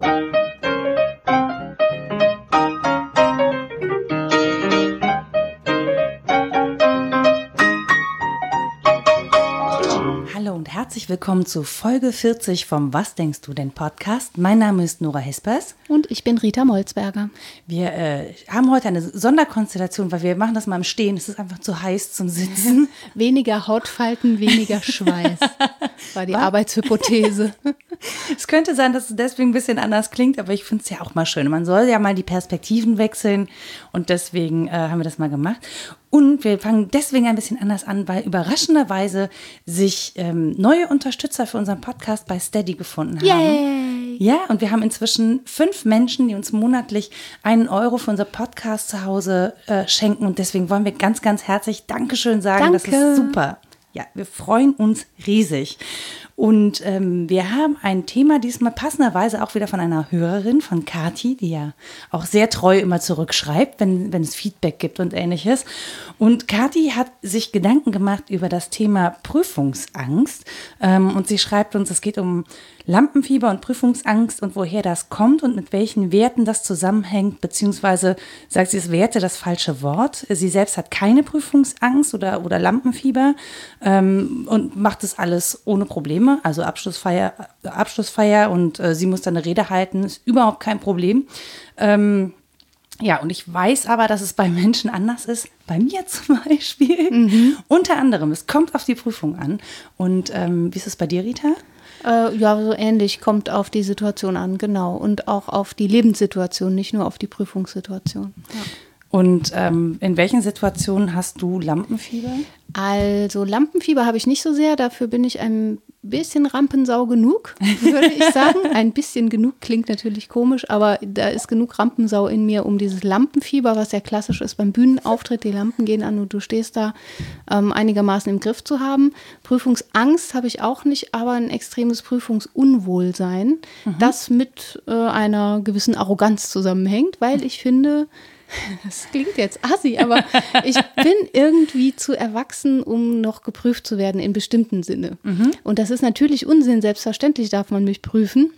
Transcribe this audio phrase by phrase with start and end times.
[0.00, 0.43] Thank you.
[11.04, 14.38] Herzlich willkommen zu Folge 40 vom Was denkst du denn Podcast.
[14.38, 15.74] Mein Name ist Nora Hespers.
[15.86, 17.28] Und ich bin Rita Molzberger.
[17.66, 21.18] Wir äh, haben heute eine Sonderkonstellation, weil wir machen das mal im Stehen.
[21.18, 22.88] Es ist einfach zu heiß zum Sitzen.
[23.14, 25.40] weniger Hautfalten, weniger Schweiß.
[26.14, 26.40] war die Was?
[26.40, 27.52] Arbeitshypothese.
[28.34, 31.02] es könnte sein, dass es deswegen ein bisschen anders klingt, aber ich finde es ja
[31.02, 31.50] auch mal schön.
[31.50, 33.50] Man soll ja mal die Perspektiven wechseln
[33.92, 35.60] und deswegen äh, haben wir das mal gemacht.
[36.14, 39.30] Und wir fangen deswegen ein bisschen anders an, weil überraschenderweise
[39.66, 43.26] sich ähm, neue Unterstützer für unseren Podcast bei Steady gefunden haben.
[43.26, 44.16] Yay.
[44.20, 47.10] Ja, und wir haben inzwischen fünf Menschen, die uns monatlich
[47.42, 50.24] einen Euro für unser Podcast zu Hause äh, schenken.
[50.24, 52.62] Und deswegen wollen wir ganz, ganz herzlich Dankeschön sagen.
[52.62, 52.92] Danke.
[52.92, 53.58] Das ist super.
[53.94, 55.78] Ja, wir freuen uns riesig.
[56.34, 61.36] Und ähm, wir haben ein Thema diesmal passenderweise auch wieder von einer Hörerin, von Kati,
[61.36, 61.74] die ja
[62.10, 65.64] auch sehr treu immer zurückschreibt, wenn, wenn es Feedback gibt und ähnliches.
[66.18, 70.44] Und Kati hat sich Gedanken gemacht über das Thema Prüfungsangst.
[70.80, 72.44] Ähm, und sie schreibt uns, es geht um
[72.86, 78.16] Lampenfieber und Prüfungsangst und woher das kommt und mit welchen Werten das zusammenhängt, beziehungsweise
[78.48, 80.26] sagt sie, es Werte das falsche Wort.
[80.28, 83.34] Sie selbst hat keine Prüfungsangst oder, oder Lampenfieber
[83.82, 86.40] ähm, und macht das alles ohne Probleme.
[86.42, 91.26] Also Abschlussfeier, Abschlussfeier und äh, sie muss dann eine Rede halten, ist überhaupt kein Problem.
[91.78, 92.34] Ähm,
[93.00, 95.48] ja, und ich weiß aber, dass es bei Menschen anders ist.
[95.66, 97.10] Bei mir zum Beispiel.
[97.10, 97.56] Mhm.
[97.66, 99.60] Unter anderem, es kommt auf die Prüfung an.
[99.96, 101.54] Und ähm, wie ist es bei dir, Rita?
[102.04, 104.96] Äh, ja, so ähnlich kommt auf die Situation an, genau.
[104.96, 108.34] Und auch auf die Lebenssituation, nicht nur auf die Prüfungssituation.
[108.48, 108.60] Ja.
[109.14, 112.32] Und ähm, in welchen Situationen hast du Lampenfieber?
[112.72, 115.78] Also Lampenfieber habe ich nicht so sehr, dafür bin ich ein
[116.10, 118.58] bisschen Rampensau genug, würde ich sagen.
[118.74, 123.02] Ein bisschen genug klingt natürlich komisch, aber da ist genug Rampensau in mir, um dieses
[123.02, 126.94] Lampenfieber, was ja klassisch ist beim Bühnenauftritt, die Lampen gehen an und du stehst da,
[127.50, 129.12] ähm, einigermaßen im Griff zu haben.
[129.42, 133.94] Prüfungsangst habe ich auch nicht, aber ein extremes Prüfungsunwohlsein, mhm.
[133.98, 138.08] das mit äh, einer gewissen Arroganz zusammenhängt, weil ich finde,
[138.84, 140.24] das klingt jetzt assi, aber
[140.64, 145.18] ich bin irgendwie zu erwachsen, um noch geprüft zu werden in bestimmten Sinne.
[145.22, 145.52] Mhm.
[145.62, 146.82] Und das ist natürlich Unsinn.
[146.82, 148.50] Selbstverständlich darf man mich prüfen.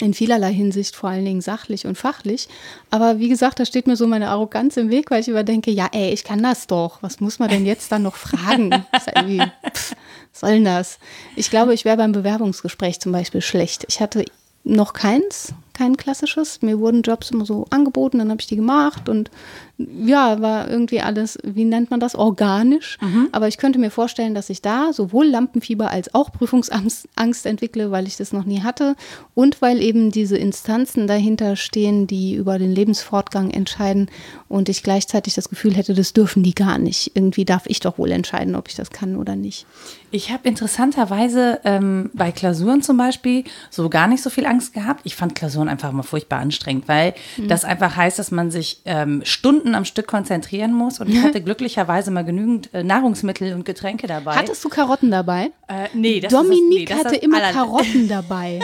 [0.00, 2.48] In vielerlei Hinsicht, vor allen Dingen sachlich und fachlich.
[2.90, 5.88] Aber wie gesagt, da steht mir so meine Arroganz im Weg, weil ich überdenke, ja,
[5.90, 7.02] ey, ich kann das doch.
[7.02, 8.72] Was muss man denn jetzt dann noch fragen?
[8.96, 9.42] Ist irgendwie,
[9.74, 9.94] pff,
[10.32, 10.98] was soll denn das?
[11.34, 13.86] Ich glaube, ich wäre beim Bewerbungsgespräch zum Beispiel schlecht.
[13.88, 14.26] Ich hatte
[14.64, 16.62] noch keins, kein klassisches.
[16.62, 19.30] Mir wurden Jobs immer so angeboten, dann habe ich die gemacht und
[19.78, 22.96] ja, war irgendwie alles, wie nennt man das, organisch.
[23.02, 23.28] Mhm.
[23.32, 28.06] Aber ich könnte mir vorstellen, dass ich da sowohl Lampenfieber als auch Prüfungsangst entwickle, weil
[28.06, 28.96] ich das noch nie hatte
[29.34, 34.10] und weil eben diese Instanzen dahinter stehen, die über den Lebensfortgang entscheiden
[34.48, 37.12] und ich gleichzeitig das Gefühl hätte, das dürfen die gar nicht.
[37.14, 39.66] Irgendwie darf ich doch wohl entscheiden, ob ich das kann oder nicht.
[40.10, 45.00] Ich habe interessanterweise ähm, bei Klausuren zum Beispiel so gar nicht so viel Angst gehabt.
[45.04, 47.48] Ich fand Klausuren einfach immer furchtbar anstrengend, weil mhm.
[47.48, 51.00] das einfach heißt, dass man sich ähm, Stunden am Stück konzentrieren muss.
[51.00, 54.36] Und ich hatte glücklicherweise mal genügend äh, Nahrungsmittel und Getränke dabei.
[54.36, 55.50] Hattest du Karotten dabei?
[55.68, 58.60] Äh, nee, das Dominique ist das, nee, hatte immer Karotten dabei.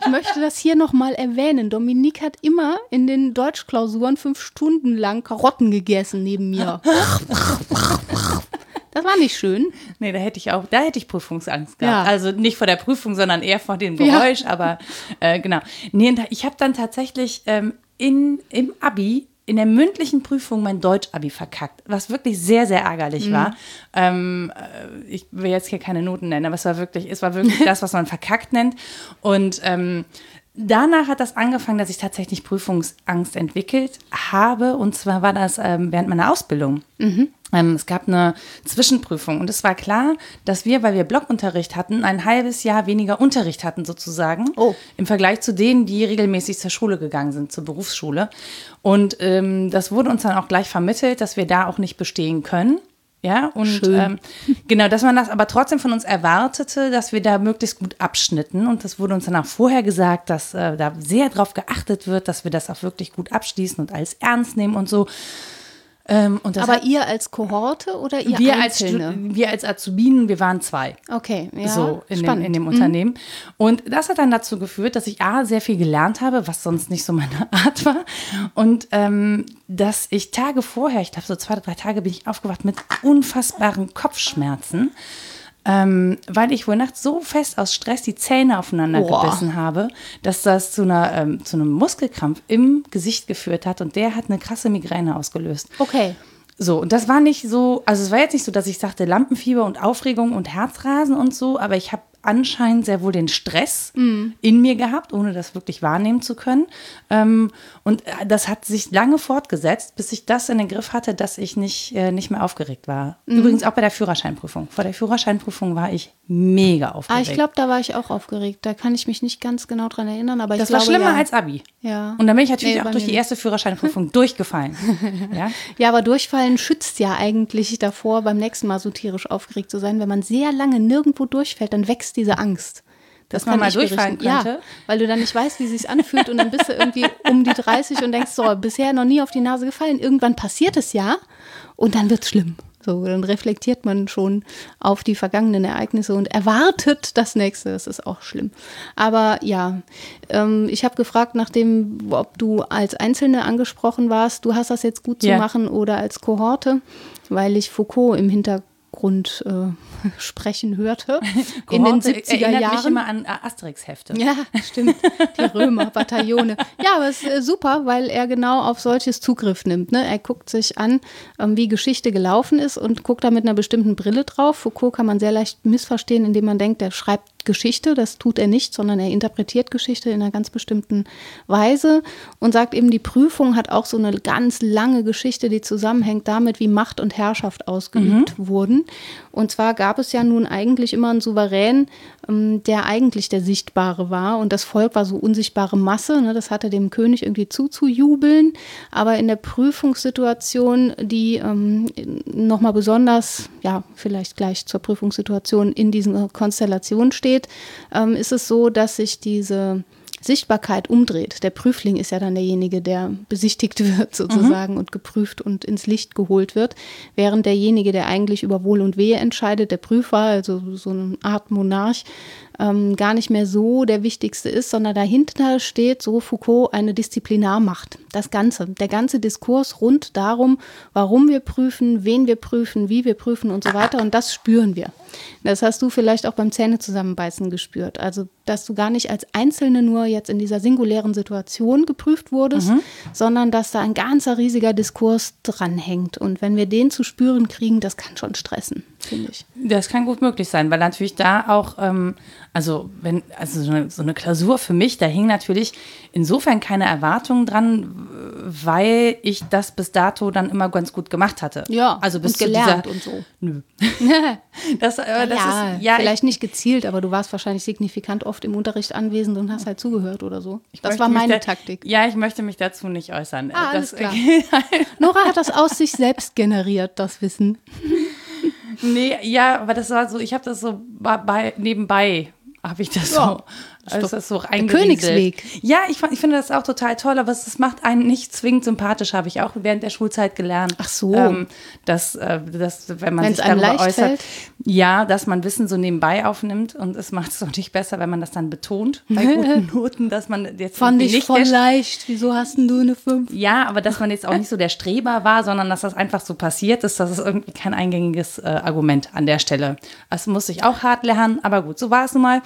[0.00, 1.70] Ich möchte das hier nochmal erwähnen.
[1.70, 6.80] Dominique hat immer in den Deutschklausuren fünf Stunden lang Karotten gegessen neben mir.
[8.98, 9.72] Das war nicht schön.
[10.00, 12.06] Nee, da hätte ich auch, da hätte ich Prüfungsangst gehabt.
[12.06, 12.10] Ja.
[12.10, 14.48] Also nicht vor der Prüfung, sondern eher vor dem Geräusch, ja.
[14.48, 14.78] aber
[15.20, 15.60] äh, genau.
[15.92, 21.30] Nee, ich habe dann tatsächlich ähm, in, im Abi in der mündlichen Prüfung mein Deutsch-Abi
[21.30, 23.32] verkackt, was wirklich sehr, sehr ärgerlich mhm.
[23.32, 23.54] war.
[23.94, 27.34] Ähm, äh, ich will jetzt hier keine Noten nennen, aber es war wirklich, es war
[27.34, 28.74] wirklich das, was man verkackt nennt.
[29.20, 30.04] Und ähm,
[30.54, 34.76] danach hat das angefangen, dass ich tatsächlich Prüfungsangst entwickelt habe.
[34.76, 36.82] Und zwar war das ähm, während meiner Ausbildung.
[36.98, 37.28] Mhm.
[37.52, 40.14] Ähm, es gab eine Zwischenprüfung und es war klar,
[40.44, 44.74] dass wir, weil wir Blockunterricht hatten, ein halbes Jahr weniger Unterricht hatten sozusagen oh.
[44.96, 48.28] im Vergleich zu denen, die regelmäßig zur Schule gegangen sind, zur Berufsschule.
[48.82, 52.42] Und ähm, das wurde uns dann auch gleich vermittelt, dass wir da auch nicht bestehen
[52.42, 52.80] können.
[53.20, 54.20] Ja, und ähm,
[54.68, 58.68] genau, dass man das aber trotzdem von uns erwartete, dass wir da möglichst gut abschnitten.
[58.68, 62.28] Und das wurde uns dann auch vorher gesagt, dass äh, da sehr darauf geachtet wird,
[62.28, 65.08] dass wir das auch wirklich gut abschließen und alles ernst nehmen und so.
[66.10, 69.08] Ähm, Aber hat, ihr als Kohorte oder ihr wir Einzelne?
[69.08, 70.96] Als, wir als Azubinen, wir waren zwei.
[71.10, 71.68] Okay, ja.
[71.68, 72.68] So in, dem, in dem mhm.
[72.68, 73.14] Unternehmen.
[73.58, 76.88] Und das hat dann dazu geführt, dass ich A, sehr viel gelernt habe, was sonst
[76.90, 78.06] nicht so meine Art war.
[78.54, 82.26] Und ähm, dass ich Tage vorher, ich glaube so zwei oder drei Tage, bin ich
[82.26, 84.92] aufgewacht mit unfassbaren Kopfschmerzen.
[85.68, 89.22] Ähm, weil ich wohl nachts so fest aus Stress die Zähne aufeinander Boah.
[89.22, 89.88] gebissen habe,
[90.22, 94.24] dass das zu, einer, ähm, zu einem Muskelkrampf im Gesicht geführt hat und der hat
[94.28, 95.68] eine krasse Migräne ausgelöst.
[95.78, 96.16] Okay.
[96.56, 99.04] So, und das war nicht so, also es war jetzt nicht so, dass ich sagte
[99.04, 103.92] Lampenfieber und Aufregung und Herzrasen und so, aber ich habe anscheinend sehr wohl den Stress
[103.94, 106.66] in mir gehabt, ohne das wirklich wahrnehmen zu können.
[107.10, 107.50] Ähm,
[107.84, 111.38] und äh, das hat sich lange fortgesetzt, bis ich das in den Griff hatte, dass
[111.38, 113.18] ich nicht, äh, nicht mehr aufgeregt war.
[113.26, 114.68] Übrigens auch bei der Führerscheinprüfung.
[114.70, 117.28] Vor der Führerscheinprüfung war ich mega Ah, aufgeregt.
[117.28, 118.58] ich glaube, da war ich auch aufgeregt.
[118.62, 121.16] Da kann ich mich nicht ganz genau dran erinnern, aber das war glaube, schlimmer ja.
[121.16, 121.62] als Abi.
[121.80, 122.14] Ja.
[122.18, 124.76] Und dann bin ich natürlich Nee, auch durch die erste Führerscheinprüfung durchgefallen.
[125.34, 125.50] Ja?
[125.78, 129.98] Ja, aber Durchfallen schützt ja eigentlich davor, beim nächsten Mal so tierisch aufgeregt zu sein.
[130.00, 132.82] Wenn man sehr lange nirgendwo durchfällt, dann wächst diese Angst.
[133.30, 134.24] Dass man mal durchfallen berichten.
[134.24, 134.60] Ja, könnte?
[134.86, 137.44] weil du dann nicht weißt, wie es sich anfühlt und dann bist du irgendwie um
[137.44, 139.98] die 30 und denkst, so, bisher noch nie auf die Nase gefallen.
[139.98, 141.16] Irgendwann passiert es ja
[141.76, 142.56] und dann wird es schlimm.
[142.82, 144.44] So, dann reflektiert man schon
[144.80, 147.70] auf die vergangenen Ereignisse und erwartet das nächste.
[147.72, 148.50] Das ist auch schlimm.
[148.96, 149.82] Aber ja,
[150.30, 155.02] ähm, ich habe gefragt, nachdem, ob du als Einzelne angesprochen warst, du hast das jetzt
[155.02, 155.36] gut zu Ja.
[155.36, 156.80] machen oder als Kohorte,
[157.28, 158.64] weil ich Foucault im Hintergrund
[159.04, 159.72] äh,
[160.18, 161.20] sprechen hörte.
[161.70, 162.76] in den Kohorte 70er erinnert Jahren.
[162.76, 164.14] mich immer an äh, Asterix-Hefte.
[164.16, 164.96] Ja, stimmt.
[165.38, 166.56] Die Römer, Bataillone.
[166.82, 169.92] Ja, aber es ist äh, super, weil er genau auf solches Zugriff nimmt.
[169.92, 170.04] Ne?
[170.04, 171.00] Er guckt sich an,
[171.38, 174.56] ähm, wie Geschichte gelaufen ist und guckt da mit einer bestimmten Brille drauf.
[174.56, 177.94] Foucault kann man sehr leicht missverstehen, indem man denkt, er schreibt Geschichte.
[177.94, 181.04] Das tut er nicht, sondern er interpretiert Geschichte in einer ganz bestimmten
[181.46, 182.02] Weise
[182.38, 186.60] und sagt eben, die Prüfung hat auch so eine ganz lange Geschichte, die zusammenhängt damit,
[186.60, 188.84] wie Macht und Herrschaft ausgeübt wurden.
[189.38, 191.86] Und zwar gab es ja nun eigentlich immer einen Souverän,
[192.28, 196.20] ähm, der eigentlich der Sichtbare war und das Volk war so unsichtbare Masse.
[196.20, 196.34] Ne?
[196.34, 198.54] Das hatte dem König irgendwie zuzujubeln.
[198.90, 201.86] Aber in der Prüfungssituation, die ähm,
[202.26, 207.46] nochmal besonders, ja, vielleicht gleich zur Prüfungssituation in diesen Konstellationen steht,
[207.94, 209.84] ähm, ist es so, dass sich diese
[210.20, 211.42] Sichtbarkeit umdreht.
[211.42, 216.14] Der Prüfling ist ja dann derjenige, der besichtigt wird sozusagen und geprüft und ins Licht
[216.14, 216.74] geholt wird,
[217.16, 221.50] während derjenige, der eigentlich über Wohl und Wehe entscheidet, der Prüfer, also so eine Art
[221.50, 222.04] Monarch,
[222.58, 227.98] ähm, gar nicht mehr so der wichtigste ist, sondern dahinter steht, so Foucault, eine Disziplinarmacht.
[228.12, 230.58] Das Ganze, der ganze Diskurs rund darum,
[230.92, 234.00] warum wir prüfen, wen wir prüfen, wie wir prüfen und so weiter.
[234.00, 234.90] Und das spüren wir.
[235.44, 238.00] Das hast du vielleicht auch beim Zähnezusammenbeißen gespürt.
[238.00, 242.70] Also, dass du gar nicht als Einzelne nur jetzt in dieser singulären Situation geprüft wurdest,
[243.12, 246.18] sondern dass da ein ganzer riesiger Diskurs dranhängt.
[246.18, 249.44] Und wenn wir den zu spüren kriegen, das kann schon stressen, finde ich.
[249.54, 252.14] Das kann gut möglich sein, weil natürlich da auch, ähm,
[252.52, 255.72] also wenn, also so eine, so eine Klausur für mich, da hing natürlich
[256.12, 258.08] insofern keine Erwartung dran,
[258.44, 261.64] weil ich das bis dato dann immer ganz gut gemacht hatte.
[261.68, 263.24] Ja, also bis und zu gelernt dieser, und so.
[263.40, 263.60] Nö.
[264.80, 268.44] Das, äh, das ja, ist, ja, vielleicht nicht gezielt, aber du warst wahrscheinlich signifikant oft
[268.44, 270.60] im Unterricht anwesend und hast halt zugehört oder so.
[270.72, 271.84] ich das war meine da, Taktik.
[271.84, 273.52] Ja, ich möchte mich dazu nicht äußern.
[273.54, 274.12] Ah, das, alles klar.
[274.98, 277.58] Nora hat das aus sich selbst generiert, das Wissen.
[278.82, 282.32] Nee, ja, aber das war so, ich habe das so bei, bei nebenbei
[282.62, 283.42] habe ich das Ja, so,
[283.92, 285.00] also das so eingerieselt.
[285.00, 285.44] Königsweg.
[285.62, 289.12] Ja, ich, ich finde das auch total toll, aber es macht einen nicht zwingend sympathisch,
[289.12, 290.74] habe ich auch während der Schulzeit gelernt.
[290.78, 291.14] Ach so.
[291.14, 291.46] Ähm,
[291.84, 294.20] dass, äh, dass, wenn man Wenn's sich darüber äußert, fällt?
[294.64, 298.10] ja, dass man Wissen so nebenbei aufnimmt und es macht es auch nicht besser, wenn
[298.10, 302.04] man das dann betont bei guten Noten, dass man jetzt Fand ich nicht voll leicht.
[302.08, 303.32] Wieso hast denn du eine 5?
[303.32, 306.20] ja, aber dass man jetzt auch nicht so der Streber war, sondern dass das einfach
[306.20, 309.76] so passiert ist, das ist irgendwie kein eingängiges äh, Argument an der Stelle.
[310.10, 312.42] Das musste ich auch hart lernen, aber gut, so war es nun mal.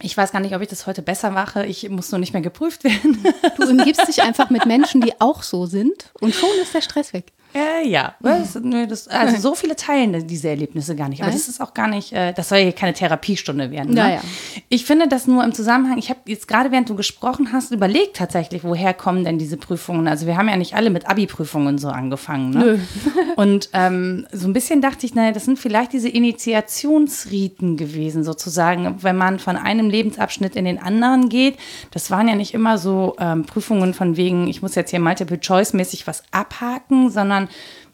[0.00, 1.66] Ich weiß gar nicht, ob ich das heute besser mache.
[1.66, 3.24] Ich muss nur nicht mehr geprüft werden.
[3.56, 7.12] Du umgibst dich einfach mit Menschen, die auch so sind und schon ist der Stress
[7.12, 7.32] weg.
[7.54, 11.20] Äh, ja, das, nö, das, also so viele teilen diese Erlebnisse gar nicht.
[11.20, 11.38] Aber Nein?
[11.38, 13.94] das ist auch gar nicht, äh, das soll ja keine Therapiestunde werden.
[13.94, 14.00] Ne?
[14.00, 14.20] Naja.
[14.68, 18.16] Ich finde das nur im Zusammenhang, ich habe jetzt gerade während du gesprochen hast, überlegt
[18.16, 20.08] tatsächlich, woher kommen denn diese Prüfungen?
[20.08, 22.50] Also wir haben ja nicht alle mit Abi-Prüfungen so angefangen.
[22.50, 22.58] Ne?
[22.58, 22.78] Nö.
[23.36, 29.02] Und ähm, so ein bisschen dachte ich, naja, das sind vielleicht diese Initiationsriten gewesen, sozusagen,
[29.02, 31.56] wenn man von einem Lebensabschnitt in den anderen geht.
[31.92, 36.06] Das waren ja nicht immer so ähm, Prüfungen von wegen, ich muss jetzt hier Multiple-Choice-mäßig
[36.06, 37.37] was abhaken, sondern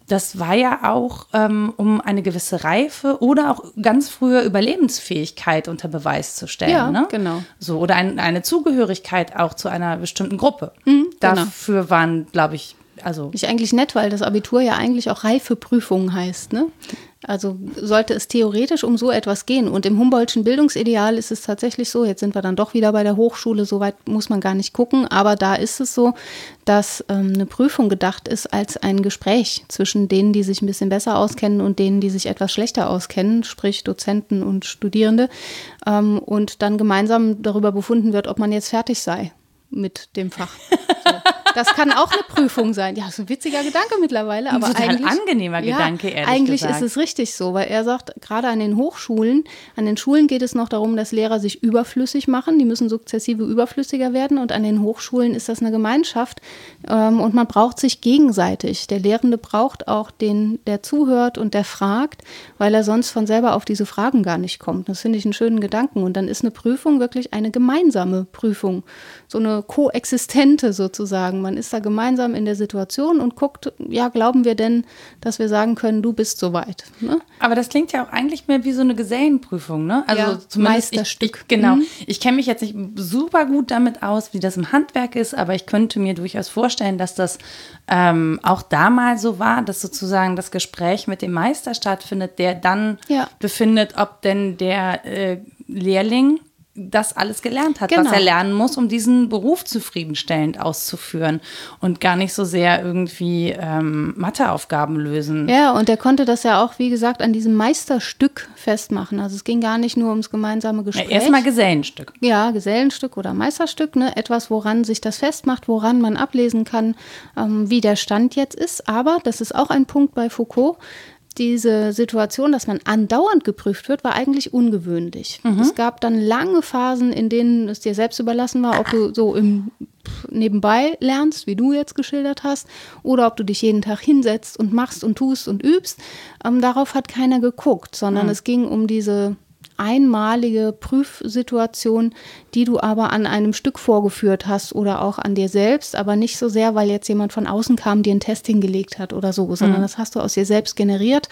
[0.07, 5.89] das war ja auch, ähm, um eine gewisse Reife oder auch ganz frühe Überlebensfähigkeit unter
[5.89, 6.73] Beweis zu stellen.
[6.73, 7.09] Ja, ne?
[7.11, 7.43] genau.
[7.59, 10.73] So, oder ein, eine Zugehörigkeit auch zu einer bestimmten Gruppe.
[11.21, 11.35] genau.
[11.35, 16.15] Dafür waren, glaube ich, Also Ist eigentlich nett, weil das Abitur ja eigentlich auch Reifeprüfung
[16.15, 16.55] heißt.
[16.55, 16.69] Ne?
[17.23, 19.69] Also sollte es theoretisch um so etwas gehen.
[19.69, 23.03] Und im Humboldtschen Bildungsideal ist es tatsächlich so, jetzt sind wir dann doch wieder bei
[23.03, 26.15] der Hochschule, soweit muss man gar nicht gucken, aber da ist es so,
[26.65, 30.89] dass ähm, eine Prüfung gedacht ist als ein Gespräch zwischen denen, die sich ein bisschen
[30.89, 35.29] besser auskennen und denen, die sich etwas schlechter auskennen, sprich Dozenten und Studierende,
[35.87, 39.33] ähm, und dann gemeinsam darüber befunden wird, ob man jetzt fertig sei
[39.69, 40.55] mit dem Fach.
[41.07, 41.11] So.
[41.55, 42.97] Das kann auch eine Prüfung sein.
[42.97, 46.83] Ja, so ein witziger Gedanke mittlerweile, aber total eigentlich angenehmer Gedanke, ehrlich Eigentlich gesagt.
[46.83, 49.45] ist es richtig so, weil er sagt, gerade an den Hochschulen,
[49.77, 52.59] an den Schulen geht es noch darum, dass Lehrer sich überflüssig machen.
[52.59, 56.41] Die müssen sukzessive überflüssiger werden und an den Hochschulen ist das eine Gemeinschaft
[56.89, 58.87] ähm, und man braucht sich gegenseitig.
[58.87, 62.23] Der Lehrende braucht auch den, der zuhört und der fragt,
[62.59, 64.89] weil er sonst von selber auf diese Fragen gar nicht kommt.
[64.89, 66.03] Das finde ich einen schönen Gedanken.
[66.03, 68.83] Und dann ist eine Prüfung wirklich eine gemeinsame Prüfung,
[69.29, 71.44] so eine koexistente sozusagen.
[71.45, 74.85] Man ist da gemeinsam in der Situation und guckt, ja, glauben wir denn,
[75.21, 76.85] dass wir sagen können, du bist soweit.
[77.01, 77.21] Ne?
[77.39, 80.05] Aber das klingt ja auch eigentlich mehr wie so eine Gesellenprüfung, ne?
[80.07, 81.37] Also Ja, zumindest Meisterstück.
[81.37, 81.77] Ich, ich, genau.
[81.77, 81.83] Mhm.
[82.07, 85.55] Ich kenne mich jetzt nicht super gut damit aus, wie das im Handwerk ist, aber
[85.55, 87.39] ich könnte mir durchaus vorstellen, dass das
[87.89, 92.99] ähm, auch damals so war, dass sozusagen das Gespräch mit dem Meister stattfindet, der dann
[93.09, 93.29] Ja.
[93.39, 96.41] befindet, ob denn der äh, Lehrling
[96.77, 98.13] das alles gelernt hat, was Genau.
[98.13, 101.41] er lernen muss, um diesen Beruf zufriedenstellend auszuführen
[101.81, 105.49] und gar nicht so sehr irgendwie ähm, Matheaufgaben lösen.
[105.49, 109.21] Ja, und er konnte das ja auch, wie gesagt, an diesem Meisterstück festmachen.
[109.21, 111.11] Also es ging gar nicht nur ums gemeinsame Ja, Gespräch.
[111.11, 112.13] Erstmal Gesellenstück.
[112.21, 114.17] Ja, Gesellenstück oder Meisterstück, ne?
[114.17, 116.97] etwas, woran sich das festmacht, woran man ablesen kann,
[117.37, 118.89] ähm, wie der Stand jetzt ist.
[118.89, 120.79] Aber, das ist auch ein Punkt bei Foucault,
[121.39, 125.41] diese Situation, dass man andauernd geprüft wird, war eigentlich ungewöhnlich.
[125.61, 129.35] Es gab dann lange Phasen, in denen es dir selbst überlassen war, ob du so
[129.35, 129.71] im
[130.31, 132.69] nebenbei lernst, wie du jetzt geschildert hast,
[133.03, 135.99] oder ob du dich jeden Tag hinsetzt und machst und tust und übst.
[136.45, 139.37] Ähm, darauf hat keiner geguckt, sondern es ging um diese
[139.77, 142.15] einmalige Prüfsituation,
[142.55, 146.39] die du aber an einem Stück vorgeführt hast oder auch an dir selbst, aber nicht
[146.39, 149.55] so sehr, weil jetzt jemand von außen kam, dir einen Test hingelegt hat oder so,
[149.57, 151.29] sondern das hast du aus dir selbst generiert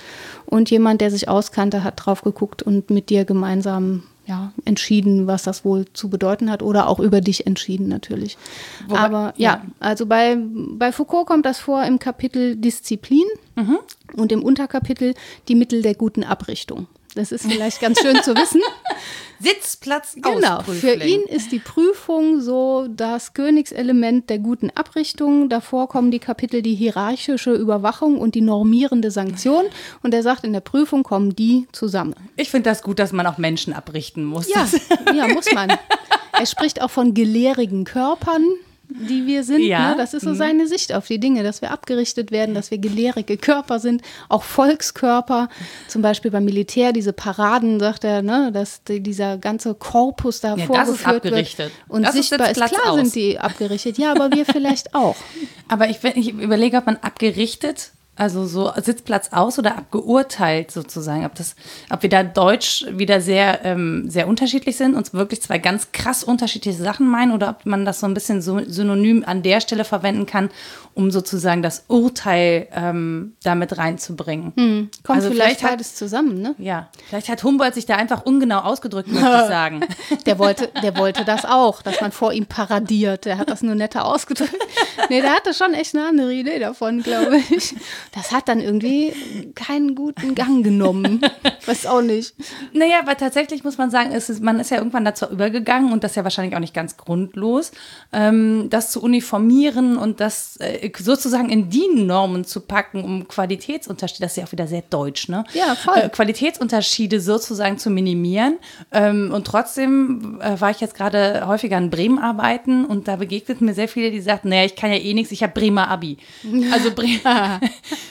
[0.47, 5.43] und jemand, der sich auskannte, hat drauf geguckt und mit dir gemeinsam ja, entschieden, was
[5.43, 8.39] das wohl zu bedeuten hat oder auch über dich entschieden natürlich.
[8.87, 9.63] Wobei- aber ja, ja.
[9.81, 13.79] also bei, bei Foucault kommt das vor im Kapitel Disziplin Mhm.
[14.17, 15.13] und im Unterkapitel
[15.49, 16.87] die Mittel der guten Abrichtung.
[17.15, 18.61] Das ist vielleicht ganz schön zu wissen.
[19.39, 25.49] Sitzplatz Genau, für ihn ist die Prüfung so das Königselement der guten Abrichtung.
[25.49, 29.65] Davor kommen die Kapitel die hierarchische Überwachung und die normierende Sanktion.
[30.03, 32.15] Und er sagt, in der Prüfung kommen die zusammen.
[32.37, 34.49] Ich finde das gut, dass man auch Menschen abrichten muss.
[34.49, 34.67] Ja,
[35.13, 35.73] ja, muss man.
[36.35, 38.45] Er spricht auch von gelehrigen Körpern,
[39.09, 39.63] die wir sind.
[39.63, 39.91] Ja.
[39.91, 39.97] Ne?
[39.97, 43.37] Das ist so seine Sicht auf die Dinge, dass wir abgerichtet werden, dass wir gelehrige
[43.37, 45.49] Körper sind, auch Volkskörper.
[45.89, 48.51] Zum Beispiel beim Militär, diese Paraden, sagt er, ne?
[48.53, 51.71] dass die, dieser ganze Korpus da Ja, ist vorgeführt wird.
[51.89, 53.01] Und Das ist sichtbar ist, Sitzplatz klar aus.
[53.01, 53.99] sind die abgerichtet.
[53.99, 55.17] Ja, aber wir vielleicht auch.
[55.69, 61.35] Aber ich, ich überlege, ob man abgerichtet, also so Sitzplatz aus oder abgeurteilt sozusagen, ob
[61.35, 61.57] das,
[61.91, 66.23] ob wir da deutsch wieder sehr, ähm, sehr unterschiedlich sind, uns wirklich zwei ganz krass
[66.23, 69.85] unterschiedliche Sachen meinen oder ob man das so ein bisschen so synonym an der Stelle
[69.85, 70.51] verwenden kann,
[70.95, 74.91] um sozusagen das Urteil ähm, damit reinzubringen.
[75.03, 76.55] Kommt Also vielleicht, beides zusammen, ne?
[76.59, 79.81] Ja, vielleicht hat Humboldt sich da einfach ungenau ausgedrückt, möchte ich sagen.
[80.27, 83.25] Der wollte, der wollte das auch, dass man vor ihm paradiert.
[83.25, 84.55] Der hat das nur netter ausgedrückt.
[85.09, 87.75] Nee, der hatte schon echt eine andere Idee davon, glaube ich.
[88.15, 91.23] Das hat dann irgendwie keinen guten Gang genommen.
[91.67, 92.35] Weiß auch nicht.
[92.75, 96.05] Naja, aber tatsächlich muss man sagen, es ist, man ist ja irgendwann dazu übergegangen und
[96.05, 97.73] das ja wahrscheinlich auch nicht ganz grundlos,
[98.13, 104.33] ähm, das zu uniformieren und das äh, sozusagen in DIN-Normen zu packen, um Qualitätsunterschiede, das
[104.33, 105.45] ist ja auch wieder sehr deutsch, ne?
[105.55, 105.99] Ja, voll.
[105.99, 108.59] Äh, Qualitätsunterschiede sozusagen zu minimieren.
[108.91, 113.67] Ähm, und trotzdem äh, war ich jetzt gerade häufiger in Bremen arbeiten und da begegneten
[113.67, 116.19] mir sehr viele, die sagten, naja, ich kann ja eh nichts, ich habe Bremer Abi.
[116.73, 117.61] Also Bre Bre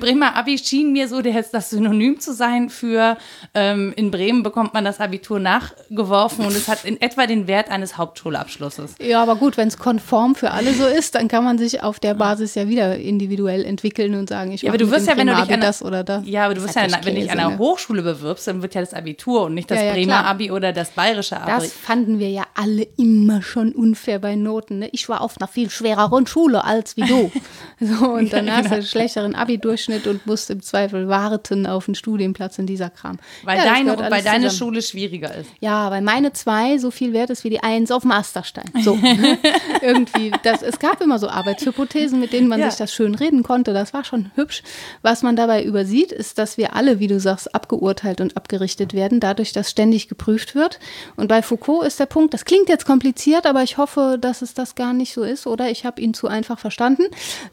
[0.00, 3.16] Bremer Abi schien mir so der, das Synonym zu sein für
[3.54, 7.70] ähm, in Bremen bekommt man das Abitur nachgeworfen und es hat in etwa den Wert
[7.70, 8.94] eines Hauptschulabschlusses.
[9.00, 12.00] Ja, aber gut, wenn es konform für alle so ist, dann kann man sich auf
[12.00, 15.26] der Basis ja wieder individuell entwickeln und sagen, ich Ja, aber du wirst ja, wenn
[15.26, 16.22] du dich an das oder das.
[16.26, 17.58] Ja, aber du wirst ja, wenn du dich an einer ne?
[17.58, 20.26] Hochschule bewirbst, dann wird ja das Abitur und nicht das Ja, ja, Bremer klar.
[20.26, 21.50] Abi oder das bayerische Abi.
[21.50, 24.80] Das fanden wir ja alle immer schon unfair bei Noten.
[24.80, 24.88] Ne?
[24.92, 27.30] Ich war auf einer viel schwereren Schule als wie du.
[27.82, 29.34] So, und dann hast du einen schlechteren.
[29.40, 33.18] Abi-Durchschnitt und musst im Zweifel warten auf einen Studienplatz in dieser Kram.
[33.44, 34.50] Weil, Ja, deine, weil deine zusammen.
[34.50, 35.50] Schule schwieriger ist.
[35.60, 38.70] Ja, weil meine zwei so viel wert ist wie die Eins auf dem Asterstein.
[38.82, 38.98] So,
[39.82, 40.32] irgendwie.
[40.42, 42.70] Das, es gab immer so Arbeitshypothesen, mit denen man Ja.
[42.70, 43.72] sich das schön reden konnte.
[43.72, 44.62] Das war schon hübsch.
[45.02, 49.20] Was man dabei übersieht, ist, dass wir alle, wie du sagst, abgeurteilt und abgerichtet werden,
[49.20, 50.78] dadurch, dass ständig geprüft wird.
[51.16, 54.54] Und bei Foucault ist der Punkt, das klingt jetzt kompliziert, aber ich hoffe, dass es
[54.54, 57.04] das gar nicht so ist oder ich habe ihn zu einfach verstanden,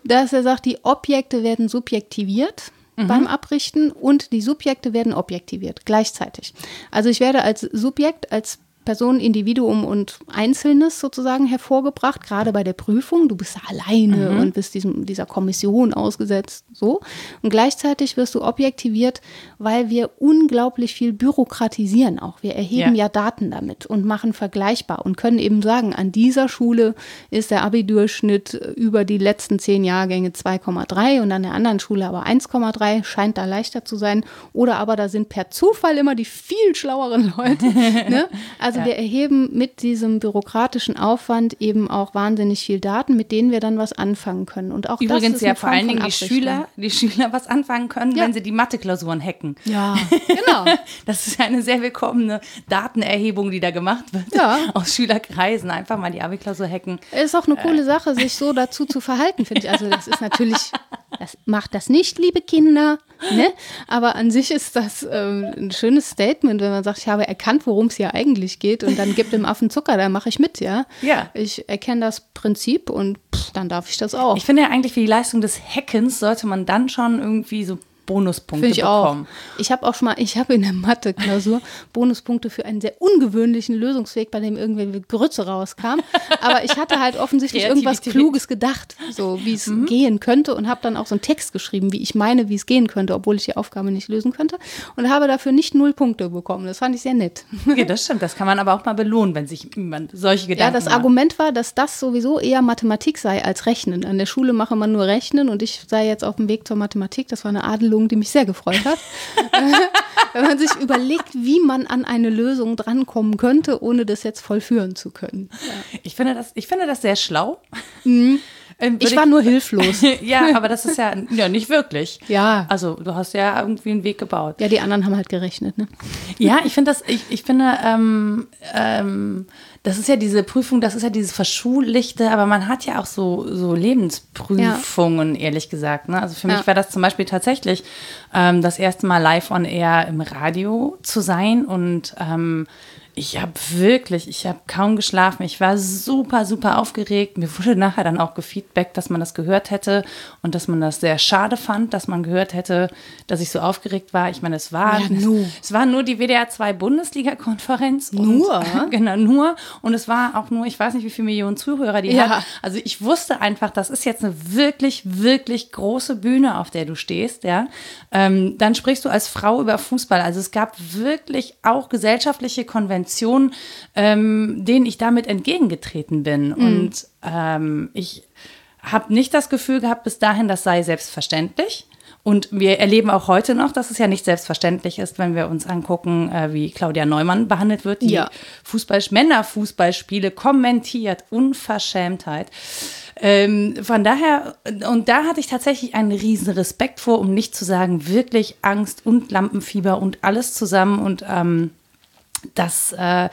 [0.03, 2.72] dass er sagt, die Objekte werden subjektiviert
[3.06, 6.56] beim Abrichten und die Subjekte werden objektiviert gleichzeitig.
[6.90, 12.72] Also ich werde als Subjekt, als Person, Individuum und Einzelnes sozusagen hervorgebracht, gerade bei der
[12.72, 13.27] Prüfung.
[13.27, 17.01] Du bist da alleine und bist diesem, dieser Kommission ausgesetzt, so.
[17.41, 19.20] Und gleichzeitig wirst du objektiviert,
[19.58, 22.41] weil wir unglaublich viel bürokratisieren auch.
[22.41, 23.03] Wir erheben Ja.
[23.03, 26.96] ja Daten damit und machen vergleichbar und können eben sagen, an dieser Schule
[27.29, 32.25] ist der Abi-Durchschnitt über die letzten zehn Jahrgänge 2,3 und an der anderen Schule aber
[32.25, 34.24] 1,3, scheint da leichter zu sein.
[34.53, 37.65] Oder aber da sind per Zufall immer die viel schlaueren Leute.
[38.10, 38.29] ne?
[38.60, 43.60] Also wir erheben mit diesem bürokratischen Aufwand eben auch wahnsinnig viel Daten, mit denen wir
[43.60, 44.72] dann was anfangen können.
[44.72, 46.12] Und auch das Übrigens ist ja vor allen Dingen die.
[46.12, 48.24] Schüler, die Schüler was anfangen können, Ja.
[48.26, 49.56] wenn sie die Mathe-Klausuren hacken.
[49.66, 49.96] Ja,
[50.28, 50.66] genau.
[51.06, 54.26] Das ist eine sehr willkommene Datenerhebung, die da gemacht wird.
[54.34, 54.58] Ja.
[54.74, 55.70] Aus Schülerkreisen.
[55.72, 57.00] Einfach mal die Abi-Klausur hacken.
[57.24, 59.70] Ist auch eine coole Sache, sich so dazu zu verhalten, finde ich.
[59.70, 60.72] Also das ist natürlich,
[61.20, 63.00] das macht das nicht, liebe Kinder.
[63.36, 63.48] Ne?
[63.88, 67.66] Aber an sich ist das ähm, ein schönes Statement, wenn man sagt, ich habe erkannt,
[67.66, 70.60] worum es hier eigentlich geht und dann gibt dem Affen Zucker, da mache ich mit,
[70.60, 70.86] ja.
[71.02, 71.30] Ja.
[71.34, 74.38] Ich erkenne das Prinzip und pff, dann darf ich das auch.
[74.38, 77.80] Ich finde ja eigentlich für die Leistung des Hackens sollte man dann schon irgendwie so
[78.08, 79.04] Bonuspunkte ich auch.
[79.04, 79.28] bekommen.
[79.60, 81.62] Ich habe auch schon mal, ich habe in der Mathe-Klausur
[81.94, 86.00] Bonuspunkte für einen sehr ungewöhnlichen Lösungsweg, bei dem irgendwie Grütze rauskam.
[86.42, 88.02] Aber ich hatte halt offensichtlich irgendwas.
[88.02, 89.86] Kluges gedacht, so wie es Mhm.
[89.86, 92.66] gehen könnte und habe dann auch so einen Text geschrieben, wie ich meine, wie es
[92.66, 94.58] gehen könnte, obwohl ich die Aufgabe nicht lösen könnte
[94.96, 96.66] und habe dafür nicht null Punkte bekommen.
[96.66, 97.44] Das fand ich sehr nett.
[97.76, 98.22] Ja, das stimmt.
[98.22, 100.94] Das kann man aber auch mal belohnen, wenn sich jemand solche Ja, Gedanken das macht.
[100.96, 104.06] Argument war, dass das sowieso eher Mathematik sei als Rechnen.
[104.06, 106.78] An der Schule mache man nur Rechnen und ich sei jetzt auf dem Weg zur
[106.78, 107.28] Mathematik.
[107.28, 107.66] Das war eine
[107.98, 109.00] Adelung, die mich sehr gefreut hat.
[110.34, 114.96] Wenn man sich überlegt, wie man an eine Lösung drankommen könnte, ohne das jetzt vollführen
[114.96, 115.50] zu können.
[116.04, 117.62] Ich finde das, ich finde das sehr schlau.
[118.80, 119.00] Ähm, Mhm.
[119.00, 120.04] Ich war nur hilflos.
[120.22, 122.20] ja, aber das ist ja, ja nicht wirklich.
[122.27, 122.68] Ja.
[122.70, 124.62] Also du hast ja irgendwie einen Weg gebaut.
[124.62, 125.88] Ja, die anderen haben halt gerechnet, ne?
[126.38, 129.48] Ja, ich finde das, ich, ich finde, ähm, ähm,
[129.88, 133.06] das ist ja diese Prüfung, das ist ja dieses Verschullichte, aber man hat ja auch
[133.06, 136.10] so, so Lebensprüfungen, ehrlich gesagt.
[136.10, 136.21] Ne?
[136.21, 136.67] Also für mich Ja.
[136.67, 137.86] war das zum Beispiel tatsächlich
[138.34, 142.67] ähm, das erste Mal live on air im Radio zu sein und ähm,
[143.17, 145.41] ich habe wirklich, ich habe kaum geschlafen.
[145.43, 147.38] Ich war super, super aufgeregt.
[147.38, 150.06] Mir wurde nachher dann auch gefeedbackt, dass man das gehört hätte
[150.43, 152.89] und dass man das sehr schade fand, dass man gehört hätte,
[153.25, 154.30] dass ich so aufgeregt war.
[154.30, 155.45] Ich meine, es war, Ja, nu.
[155.62, 158.12] es war nur die WDR 2 Bundesliga-Konferenz.
[158.12, 158.63] und- Nur?
[158.91, 159.56] genau, nur.
[159.82, 162.30] Und es war auch nur, ich weiß nicht, wie viele Millionen Zuhörer die Ja.
[162.30, 162.43] hat.
[162.62, 166.95] Also ich wusste einfach, das ist jetzt eine wirklich, wirklich große Bühne, auf der du
[166.95, 167.67] stehst, ja.
[168.12, 170.21] Ähm, dann sprichst du als Frau über Fußball.
[170.21, 173.07] Also es gab wirklich auch gesellschaftliche Konventionen,
[173.96, 176.54] ähm, denen ich damit entgegengetreten bin.
[176.54, 178.24] Und ähm, ich
[178.82, 181.86] habe nicht das Gefühl gehabt, bis dahin, das sei selbstverständlich.
[182.24, 185.65] Und wir erleben auch heute noch, dass es ja nicht selbstverständlich ist, wenn wir uns
[185.65, 188.30] angucken, äh, wie Claudia Neumann behandelt wird, die Ja.
[188.65, 191.24] Fußball, Männerfußballspiele kommentiert.
[191.30, 192.48] Unverschämtheit.
[193.15, 194.56] Ähm, von daher,
[194.89, 199.06] und da hatte ich tatsächlich einen riesen Respekt vor, um nicht zu sagen, wirklich Angst
[199.06, 201.72] und Lampenfieber und alles zusammen und ähm,
[202.56, 203.30] das, äh,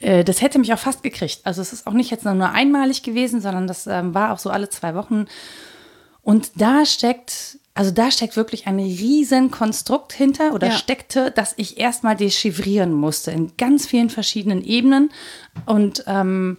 [0.00, 1.40] äh, das hätte mich auch fast gekriegt.
[1.44, 4.50] Also es ist auch nicht jetzt nur einmalig gewesen, sondern das ähm, war auch so
[4.50, 5.26] alle zwei Wochen.
[6.22, 10.72] Und da steckt, also da steckt wirklich ein riesen Konstrukt hinter oder Ja.
[10.72, 15.10] steckte, dass ich erstmal dechiffrieren musste in ganz vielen verschiedenen Ebenen.
[15.66, 16.56] Und ähm,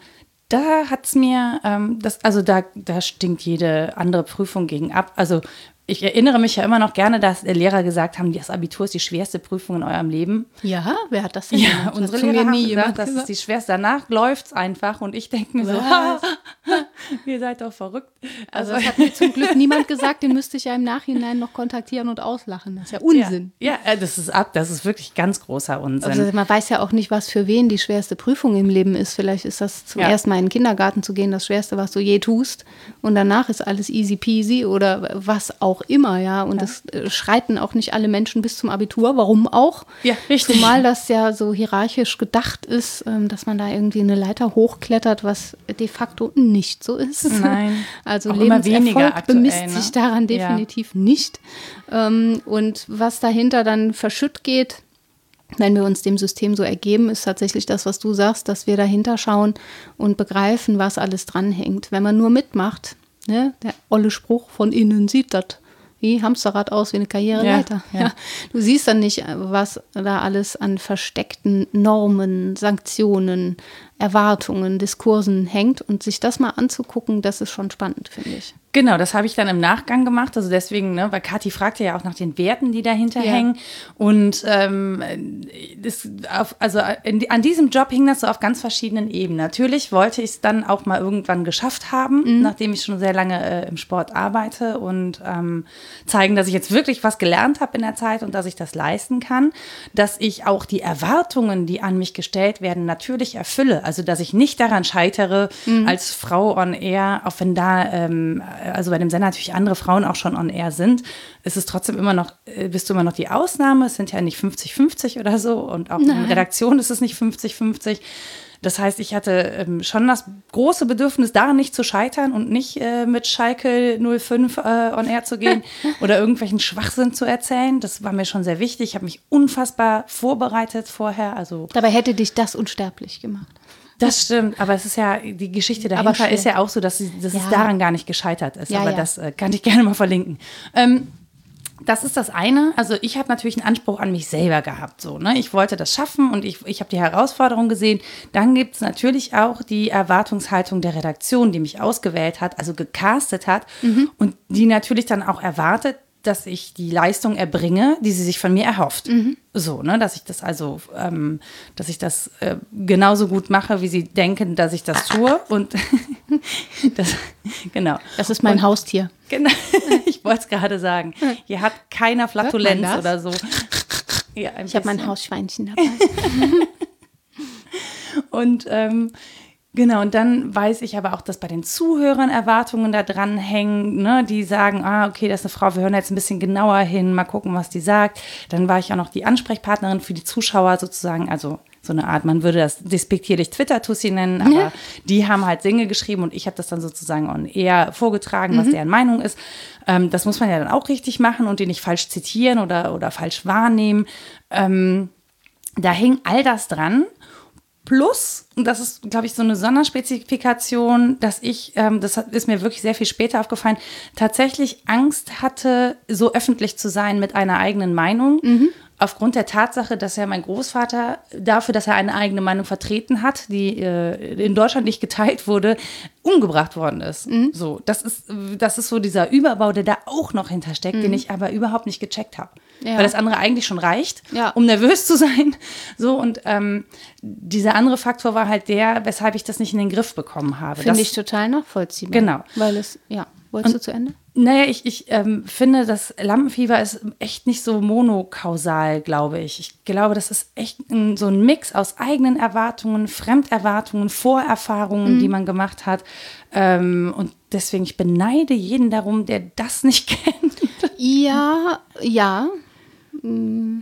[0.50, 5.14] da hat es mir, ähm, das, also da, da stinkt jede andere Prüfung gegen ab.
[5.16, 5.42] Also
[5.88, 9.00] ich erinnere mich ja immer noch gerne, dass Lehrer gesagt haben, das Abitur ist die
[9.00, 10.46] schwerste Prüfung in eurem Leben.
[10.64, 11.96] Ja, wer hat das denn Ja, gemacht?
[11.98, 13.74] unsere Lehrer haben nie gesagt, das ist die schwerste.
[13.74, 15.74] Danach läuft's einfach und ich denke mir so,
[17.26, 18.10] ihr seid doch verrückt.
[18.52, 21.54] Also das hat mir zum Glück niemand gesagt, den müsste ich ja im Nachhinein noch
[21.54, 22.76] kontaktieren und auslachen.
[22.78, 23.52] Das ist ja Unsinn.
[23.60, 26.10] Ja, ja, äh, das ist ab, das ist wirklich ganz großer Unsinn.
[26.12, 29.14] Also man weiß ja auch nicht, was für wen die schwerste Prüfung im Leben ist.
[29.14, 30.10] Vielleicht ist das zum Ja.
[30.10, 32.66] ersten Mal in den Kindergarten zu gehen das Schwerste, was du je tust.
[33.06, 36.42] Und danach ist alles easy peasy oder was auch immer, ja.
[36.42, 39.16] Und es äh, schreiten auch nicht alle Menschen bis zum Abitur.
[39.16, 39.84] Warum auch?
[40.02, 40.56] Ja, richtig.
[40.56, 45.24] Zumal das ja so hierarchisch gedacht ist, ähm, dass man da irgendwie eine Leiter hochklettert,
[45.24, 47.32] was de facto nicht so ist.
[47.42, 47.76] Nein.
[48.06, 49.70] Also Auch Lebenserfolg aktuell, bemisst ne?
[49.70, 50.48] sich daran Ja.
[50.48, 51.40] definitiv nicht.
[51.92, 54.78] Ähm, und was dahinter dann verschütt geht,
[55.58, 58.78] wenn wir uns dem System so ergeben, ist tatsächlich das, was du sagst, dass wir
[58.78, 59.54] dahinter schauen
[59.98, 61.92] und begreifen, was alles dranhängt.
[61.92, 62.96] Wenn man nur mitmacht,
[63.28, 65.60] ne, der olle Spruch von innen sieht das
[66.06, 67.84] wie Hamsterrad aus, wie eine Karriereleiter.
[67.92, 68.14] Ja, Ja, ja.
[68.52, 73.58] Du siehst dann nicht, was da alles an versteckten Normen, Sanktionen,
[73.98, 75.82] Erwartungen, Diskursen hängt.
[75.82, 78.54] Und sich das mal anzugucken, das ist schon spannend, finde ich.
[78.74, 80.36] Genau, das habe ich dann im Nachgang gemacht.
[80.36, 83.32] Also deswegen, ne, weil Kathi fragte ja auch nach den Werten, die dahinter Ja.
[83.32, 83.58] hängen.
[83.98, 85.02] Und ähm,
[85.82, 89.38] das auf, also in, an diesem Job hing das so auf ganz verschiedenen Ebenen.
[89.38, 93.42] Natürlich wollte ich es dann auch mal irgendwann geschafft haben, nachdem ich schon sehr lange
[93.42, 95.66] äh, im Sport arbeite und ähm,
[96.06, 98.76] zeigen, dass ich jetzt wirklich was gelernt habe in der Zeit und dass ich das
[98.76, 99.54] leisten kann,
[99.94, 103.85] dass ich auch die Erwartungen, die an mich gestellt werden, natürlich erfülle.
[103.86, 105.50] Also dass ich nicht daran scheitere,
[105.86, 108.44] als Frau on air, auch wenn da ähm,
[108.74, 111.04] also bei dem Sender natürlich andere Frauen auch schon on air sind,
[111.44, 113.86] ist es trotzdem immer noch, äh, bist du immer noch die Ausnahme.
[113.86, 118.00] Es sind ja nicht 50-50 oder so und auch in Redaktion ist es nicht 50-50.
[118.62, 122.82] Das heißt, ich hatte ähm, schon das große Bedürfnis, daran nicht zu scheitern und nicht
[122.82, 124.62] äh, mit Schalke 05 äh,
[124.96, 125.64] on air zu gehen
[126.02, 127.80] oder irgendwelchen Schwachsinn zu erzählen.
[127.80, 128.90] Das war mir schon sehr wichtig.
[128.90, 131.38] Ich habe mich unfassbar vorbereitet vorher.
[131.38, 133.48] Also Dabei hätte dich das unsterblich gemacht.
[134.00, 137.12] Das stimmt, aber es ist ja, die Geschichte dahinter ist ja auch so, dass, sie,
[137.22, 137.50] dass es Ja.
[137.50, 138.70] daran gar nicht gescheitert ist.
[138.72, 138.98] Ja, aber ja.
[138.98, 140.38] das äh, kann ich gerne mal verlinken.
[140.74, 141.08] Ähm,
[141.86, 142.72] das ist das eine.
[142.78, 145.02] Also ich habe natürlich einen Anspruch an mich selber gehabt.
[145.02, 145.38] So, ne?
[145.38, 148.00] Ich wollte das schaffen und ich, ich habe die Herausforderung gesehen.
[148.32, 153.46] Dann gibt es natürlich auch die Erwartungshaltung der Redaktion, die mich ausgewählt hat, also gecastet
[153.48, 154.10] hat Mhm.
[154.18, 158.54] und die natürlich dann auch erwartet, dass ich die Leistung erbringe, die sie sich von
[158.54, 159.08] mir erhofft.
[159.08, 159.38] Mhm.
[159.54, 161.40] So, ne, dass ich das also, ähm,
[161.76, 165.40] dass ich das äh, genauso gut mache, wie sie denken, dass ich das tue.
[165.50, 165.74] Und
[166.96, 167.10] das,
[167.74, 167.98] genau.
[168.18, 169.10] Das ist mein Und- Haustier.
[169.30, 169.50] Genau,
[170.06, 171.14] ich wollte es gerade sagen.
[171.46, 173.32] Hier hat keiner Flatulenz oder so.
[174.36, 175.06] Ja, Ich habe mein.
[175.08, 175.90] Hausschweinchen dabei.
[178.30, 179.12] Und ähm,
[179.76, 184.02] genau, und dann weiß ich aber auch, dass bei den Zuhörern Erwartungen da dran hängen,
[184.02, 186.80] ne, die sagen, ah, okay, das ist eine Frau, wir hören jetzt ein bisschen genauer
[186.80, 188.22] hin, mal gucken, was die sagt.
[188.50, 192.26] Dann war ich auch noch die Ansprechpartnerin für die Zuschauer sozusagen, also so eine Art,
[192.26, 194.72] man würde das despektierlich Twitter-Tussi nennen, aber Ja.
[195.04, 198.72] die haben halt Dinge geschrieben und ich habe das dann sozusagen on air vorgetragen, was
[198.72, 199.38] deren Meinung ist.
[199.86, 202.96] Ähm, das muss man ja dann auch richtig machen und die nicht falsch zitieren oder,
[202.96, 204.08] oder falsch wahrnehmen.
[204.50, 205.10] Ähm,
[205.78, 207.06] da hing all das dran.
[207.86, 212.62] Plus, und das ist, glaube ich, so eine Sonderspezifikation, dass ich, ähm, das ist mir
[212.62, 213.78] wirklich sehr viel später aufgefallen,
[214.16, 218.40] tatsächlich Angst hatte, so öffentlich zu sein mit einer eigenen Meinung.
[218.98, 223.50] Aufgrund der Tatsache, dass ja mein Großvater dafür, dass er eine eigene Meinung vertreten hat,
[223.50, 225.76] die äh, in Deutschland nicht geteilt wurde,
[226.22, 227.28] umgebracht worden ist.
[227.52, 228.24] So, das ist,
[228.58, 232.00] das ist so dieser Überbau, der da auch noch hintersteckt, den ich aber überhaupt nicht
[232.00, 232.52] gecheckt habe.
[232.84, 232.96] Ja.
[232.96, 234.50] Weil das andere eigentlich schon reicht, Ja.
[234.52, 235.56] um nervös zu sein.
[235.98, 236.86] So, und ähm,
[237.22, 240.78] dieser andere Faktor war halt der, weshalb ich das nicht in den Griff bekommen habe.
[240.78, 242.12] Finde Das- ich total nachvollziehbar.
[242.20, 242.44] Genau.
[242.56, 244.14] Weil es, ja, wolltest du zu Ende?
[244.36, 249.60] Naja, ich, ich ähm, finde, das Lampenfieber ist echt nicht so monokausal, glaube ich.
[249.60, 255.30] Ich glaube, das ist echt ein, so ein Mix aus eigenen Erwartungen, Fremderwartungen, Vorerfahrungen, die
[255.30, 256.04] man gemacht hat.
[256.52, 260.54] Ähm, und deswegen, ich beneide jeden darum, der das nicht kennt.
[260.98, 262.48] Ja, ja.
[263.22, 263.80] Mm,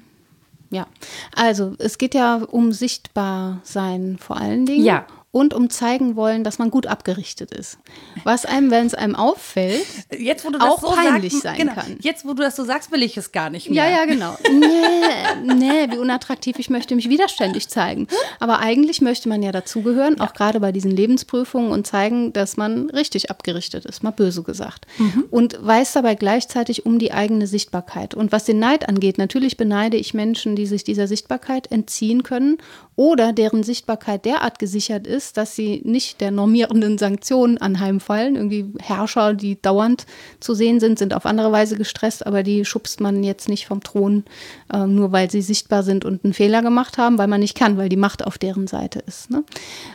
[0.70, 0.88] Ja,
[1.36, 4.86] also es geht ja um sichtbar sein vor allen Dingen.
[4.86, 5.06] Ja.
[5.36, 7.80] Und um zeigen wollen, dass man gut abgerichtet ist.
[8.24, 9.84] Was einem, wenn es einem auffällt,
[10.16, 11.98] Jetzt, wo du Auch so peinlich sagst, sein genau, kann.
[12.02, 13.84] Jetzt, wo du das so sagst, will ich es gar nicht mehr.
[13.84, 14.38] Ja, ja, genau.
[14.54, 18.08] Nee, nee, wie unattraktiv, ich möchte mich widerständig zeigen.
[18.40, 22.92] Aber eigentlich möchte man ja dazugehören, auch gerade bei diesen Lebensprüfungen und zeigen, dass man
[22.92, 24.86] richtig abgerichtet ist, mal böse gesagt.
[25.32, 28.14] Und weiß dabei gleichzeitig um die eigene Sichtbarkeit.
[28.14, 32.58] Und was den Neid angeht, natürlich beneide ich Menschen, die sich dieser Sichtbarkeit entziehen können
[32.96, 38.36] oder deren Sichtbarkeit derart gesichert ist, dass sie nicht der normierenden Sanktionen anheimfallen.
[38.36, 40.06] Irgendwie Herrscher, die dauernd
[40.42, 43.82] zu sehen sind, sind auf andere Weise gestresst, aber die schubst man jetzt nicht vom
[43.82, 44.26] Thron,
[44.74, 47.78] äh, nur weil sie sichtbar sind und einen Fehler gemacht haben, weil man nicht kann,
[47.78, 49.30] weil die Macht auf deren Seite ist.
[49.30, 49.46] Ne?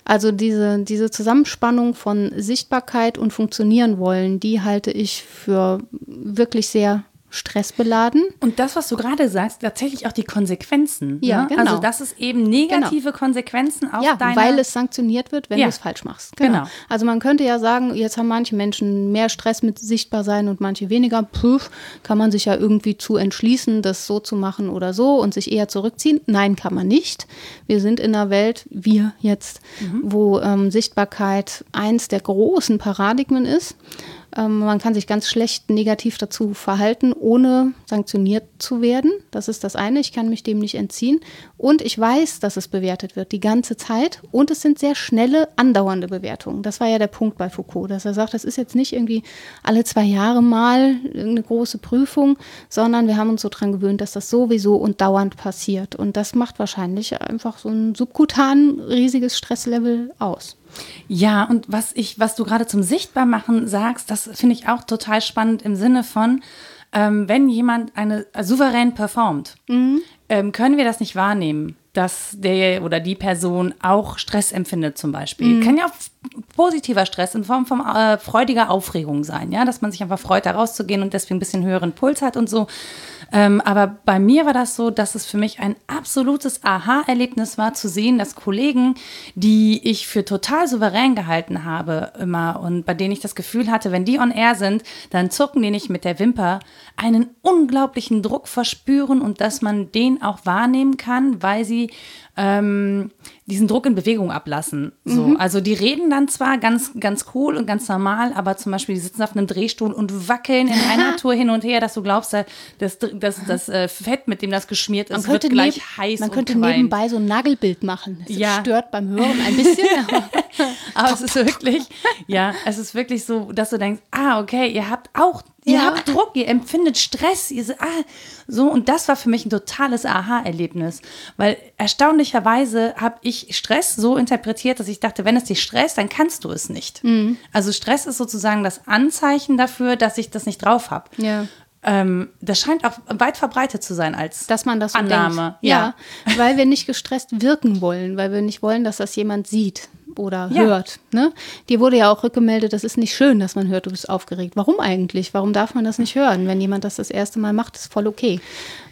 [0.04, 7.04] Also diese, diese Zusammenspannung von Sichtbarkeit und funktionieren wollen, die halte ich für wirklich sehr
[7.30, 8.24] stressbeladen.
[8.40, 11.18] Und das, was du gerade sagst, tatsächlich auch die Konsequenzen.
[11.22, 11.48] Ja, ne?
[11.48, 11.62] genau.
[11.62, 14.36] Also, dass es eben negative Konsequenzen auf Ja, deine...
[14.36, 15.66] weil es sanktioniert wird, wenn Ja.
[15.66, 16.36] du es falsch machst.
[16.36, 16.64] Genau.
[16.88, 20.60] Also man könnte ja sagen, jetzt haben manche Menschen mehr Stress mit sichtbar sein und
[20.60, 21.22] manche weniger.
[21.22, 21.58] Puh,
[22.02, 25.52] kann man sich ja irgendwie zu entschließen, das so zu machen oder so und sich
[25.52, 26.20] eher zurückziehen.
[26.26, 27.26] Nein, kann man nicht.
[27.66, 29.60] Wir sind in einer Welt, wir jetzt,
[30.02, 33.76] wo ähm, Sichtbarkeit eins der großen Paradigmen ist.
[34.38, 39.10] Ähm, man kann sich ganz schlecht negativ dazu verhalten, ohne sanktioniert zu werden.
[39.32, 39.98] Das ist das eine.
[39.98, 41.20] Ich kann mich dem nicht entziehen.
[41.56, 44.20] Und ich weiß, dass es bewertet wird die ganze Zeit.
[44.30, 46.62] Und es sind sehr schnelle, andauernde Bewertungen.
[46.62, 49.24] Das war ja der Punkt bei Foucault, dass er sagt, das ist jetzt nicht irgendwie
[49.64, 54.12] alle zwei Jahre mal eine große Prüfung, sondern wir haben uns so dran gewöhnt, dass
[54.12, 55.96] das sowieso und dauernd passiert.
[55.96, 60.56] Und das macht wahrscheinlich einfach so ein subkutan riesiges Stresslevel aus.
[61.08, 65.20] Ja, und was ich, was du gerade zum Sichtbarmachen sagst, das finde ich auch total
[65.20, 66.42] spannend im Sinne von,
[66.92, 69.56] ähm, wenn jemand eine äh, souverän performt,
[70.28, 75.12] ähm, können wir das nicht wahrnehmen, dass der oder die Person auch Stress empfindet zum
[75.12, 75.58] Beispiel.
[75.64, 75.92] Kann ja auch
[76.54, 80.46] positiver Stress in Form von äh, freudiger Aufregung sein, ja, dass man sich einfach freut,
[80.46, 82.68] da rauszugehen und deswegen ein bisschen höheren Puls hat und so.
[83.32, 87.74] Ähm, aber bei mir war das so, dass es für mich ein absolutes Aha-Erlebnis war,
[87.74, 88.94] zu sehen, dass Kollegen,
[89.34, 93.92] die ich für total souverän gehalten habe, immer und bei denen ich das Gefühl hatte,
[93.92, 96.60] wenn die on air sind, dann zucken die nicht mit der Wimper,
[96.96, 101.90] einen unglaublichen Druck verspüren und dass man den auch wahrnehmen kann, weil sie
[102.36, 103.10] ähm,
[103.46, 104.92] diesen Druck in Bewegung ablassen.
[105.04, 105.34] So.
[105.38, 109.00] Also die reden dann zwar ganz, ganz cool und ganz normal, aber zum Beispiel die
[109.00, 112.36] sitzen auf einem Drehstuhl und wackeln in einer Tour hin und her, dass du glaubst,
[112.78, 116.28] das, das, das äh, Fett, mit dem das geschmiert ist, wird gleich neben- heiß man
[116.30, 116.76] und könnte qualmt.
[116.76, 118.24] nebenbei so ein Nagelbild machen.
[118.26, 118.60] Das Ja.
[118.60, 119.86] stört beim Hören ein bisschen.
[120.94, 121.82] aber es ist wirklich,
[122.26, 125.86] ja, es ist wirklich so, dass du denkst, ah, okay, ihr habt auch, ihr Ja.
[125.86, 127.86] habt Druck, ihr empfindet Stress, ihr so, ah,
[128.46, 131.02] so und das war für mich ein totales Aha-Erlebnis,
[131.36, 136.08] weil erstaunlicherweise habe ich Stress so interpretiert, dass ich dachte, wenn es dich stresst, dann
[136.08, 137.02] kannst du es nicht.
[137.52, 141.04] Also Stress ist sozusagen das Anzeichen dafür, dass ich das nicht drauf habe.
[141.18, 141.46] Ja.
[141.82, 145.36] Ähm, das scheint auch weit verbreitet zu sein als dass man das so Annahme.
[145.42, 145.58] denkt.
[145.62, 145.94] Ja.
[146.36, 150.50] weil wir nicht gestresst wirken wollen, weil wir nicht wollen, dass das jemand sieht oder
[150.52, 150.62] Ja.
[150.62, 150.98] hört.
[151.12, 151.32] Ne?
[151.68, 154.56] Dir wurde ja auch rückgemeldet, das ist nicht schön, dass man hört, du bist aufgeregt.
[154.56, 155.32] Warum eigentlich?
[155.34, 156.48] Warum darf man das nicht hören?
[156.48, 158.40] Wenn jemand das das erste Mal macht, ist voll okay.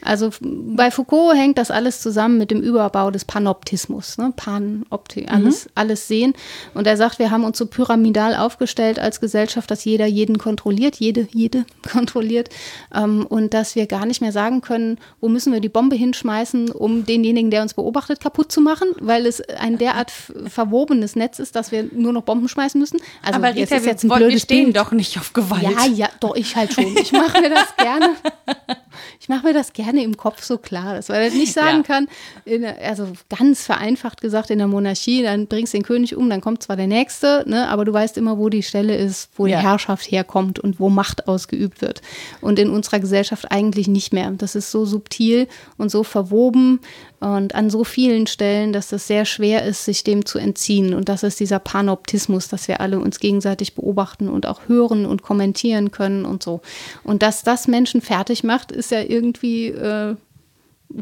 [0.07, 4.19] Also bei Foucault hängt das alles zusammen mit dem Überbau des Panoptismus.
[4.19, 4.33] Ne?
[4.37, 6.35] Panopti, alles, alles sehen.
[6.75, 10.97] Und er sagt, wir haben uns so pyramidal aufgestellt als Gesellschaft, dass jeder jeden kontrolliert,
[10.97, 12.49] jede, jede kontrolliert.
[12.95, 16.71] Ähm, und dass wir gar nicht mehr sagen können, wo müssen wir die Bombe hinschmeißen,
[16.71, 21.57] um denjenigen, der uns beobachtet, kaputt zu machen, weil es ein derart verwobenes Netz ist,
[21.57, 23.01] dass wir nur noch Bomben schmeißen müssen.
[23.23, 24.77] Also Aber jetzt Rita, ist jetzt ein wir, wir blödes stehen Bild.
[24.77, 25.63] doch nicht auf Gewalt.
[25.63, 26.97] Ja, ja, doch, ich halt schon.
[26.97, 28.11] Ich mache mir das gerne.
[29.21, 31.83] Ich mache mir das gerne im Kopf so klar, dass man das nicht sagen Ja.
[31.83, 32.09] kann,
[32.45, 36.41] in, also ganz vereinfacht gesagt, in der Monarchie, dann bringst du den König um, dann
[36.41, 39.59] kommt zwar der Nächste, ne, aber du weißt immer, wo die Stelle ist, wo Ja.
[39.59, 42.03] die Herrschaft herkommt und wo Macht ausgeübt wird.
[42.41, 44.31] Und in unserer Gesellschaft eigentlich nicht mehr.
[44.37, 46.81] Das ist so subtil und so verwoben
[47.21, 50.93] und an so vielen Stellen, dass es sehr schwer ist, sich dem zu entziehen.
[50.95, 55.23] Und das ist dieser Panoptismus, dass wir alle uns gegenseitig beobachten und auch hören und
[55.23, 56.61] kommentieren können und so.
[57.05, 60.17] Und dass das Menschen fertig macht, ist ja irgendwie äh,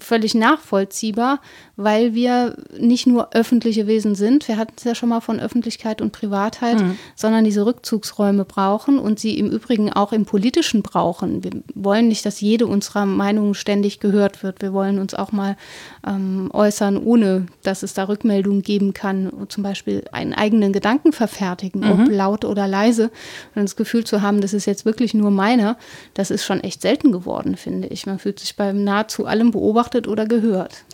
[0.00, 1.40] völlig nachvollziehbar,
[1.76, 6.00] weil wir nicht nur öffentliche Wesen sind, wir hatten es ja schon mal von Öffentlichkeit
[6.00, 6.82] und Privatheit,
[7.14, 11.42] sondern diese Rückzugsräume brauchen und sie im Übrigen auch im Politischen brauchen.
[11.44, 14.62] Wir wollen nicht, dass jede unserer Meinungen ständig gehört wird.
[14.62, 15.56] Wir wollen uns auch mal
[16.06, 19.32] ähm, äußern, ohne dass es da Rückmeldungen geben kann.
[19.48, 23.10] Zum Beispiel einen eigenen Gedanken verfertigen, ob laut oder leise.
[23.54, 25.76] Und das Gefühl zu haben, das ist jetzt wirklich nur meiner,
[26.14, 28.06] das ist schon echt selten geworden, finde ich.
[28.06, 30.84] Man fühlt sich bei nahezu allem beobachtet oder gehört.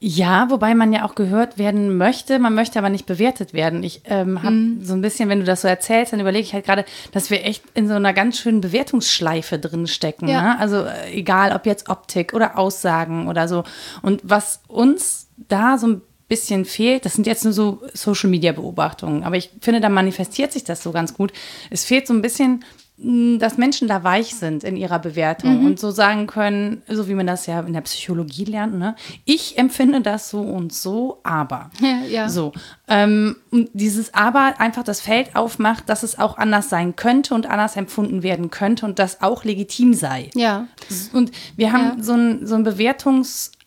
[0.00, 3.82] Ja, wobei man ja auch gehört werden möchte, man möchte aber nicht bewertet werden.
[3.82, 4.84] Ich ähm, habe Mhm.
[4.84, 7.42] so ein bisschen, wenn du das so erzählst, dann überlege ich halt gerade, dass wir
[7.46, 10.28] echt in so einer ganz schönen Bewertungsschleife drin stecken.
[10.28, 10.42] Ja.
[10.42, 10.60] Ne?
[10.60, 13.64] Also äh, egal, ob jetzt Optik oder Aussagen oder so.
[14.02, 16.02] Und was uns da so ein
[16.34, 20.82] bisschen fehlt, das sind jetzt nur so Social-Media-Beobachtungen, aber ich finde, da manifestiert sich das
[20.82, 21.32] so ganz gut.
[21.70, 22.64] Es fehlt so ein bisschen
[22.96, 25.66] mh, dass Menschen da weich sind in ihrer Bewertung Mhm.
[25.66, 28.94] und so sagen können, so wie man das ja in der Psychologie lernt, ne?
[29.24, 31.70] Ich empfinde das so und so, aber.
[31.80, 32.28] Ja, ja.
[32.28, 32.52] So.
[32.86, 37.46] Ähm, und dieses Aber einfach das Feld aufmacht, dass es auch anders sein könnte und
[37.50, 40.30] anders empfunden werden könnte und das auch legitim sei.
[40.34, 40.68] Ja,
[41.12, 42.02] Und wir haben Ja.
[42.02, 42.64] so einen so einen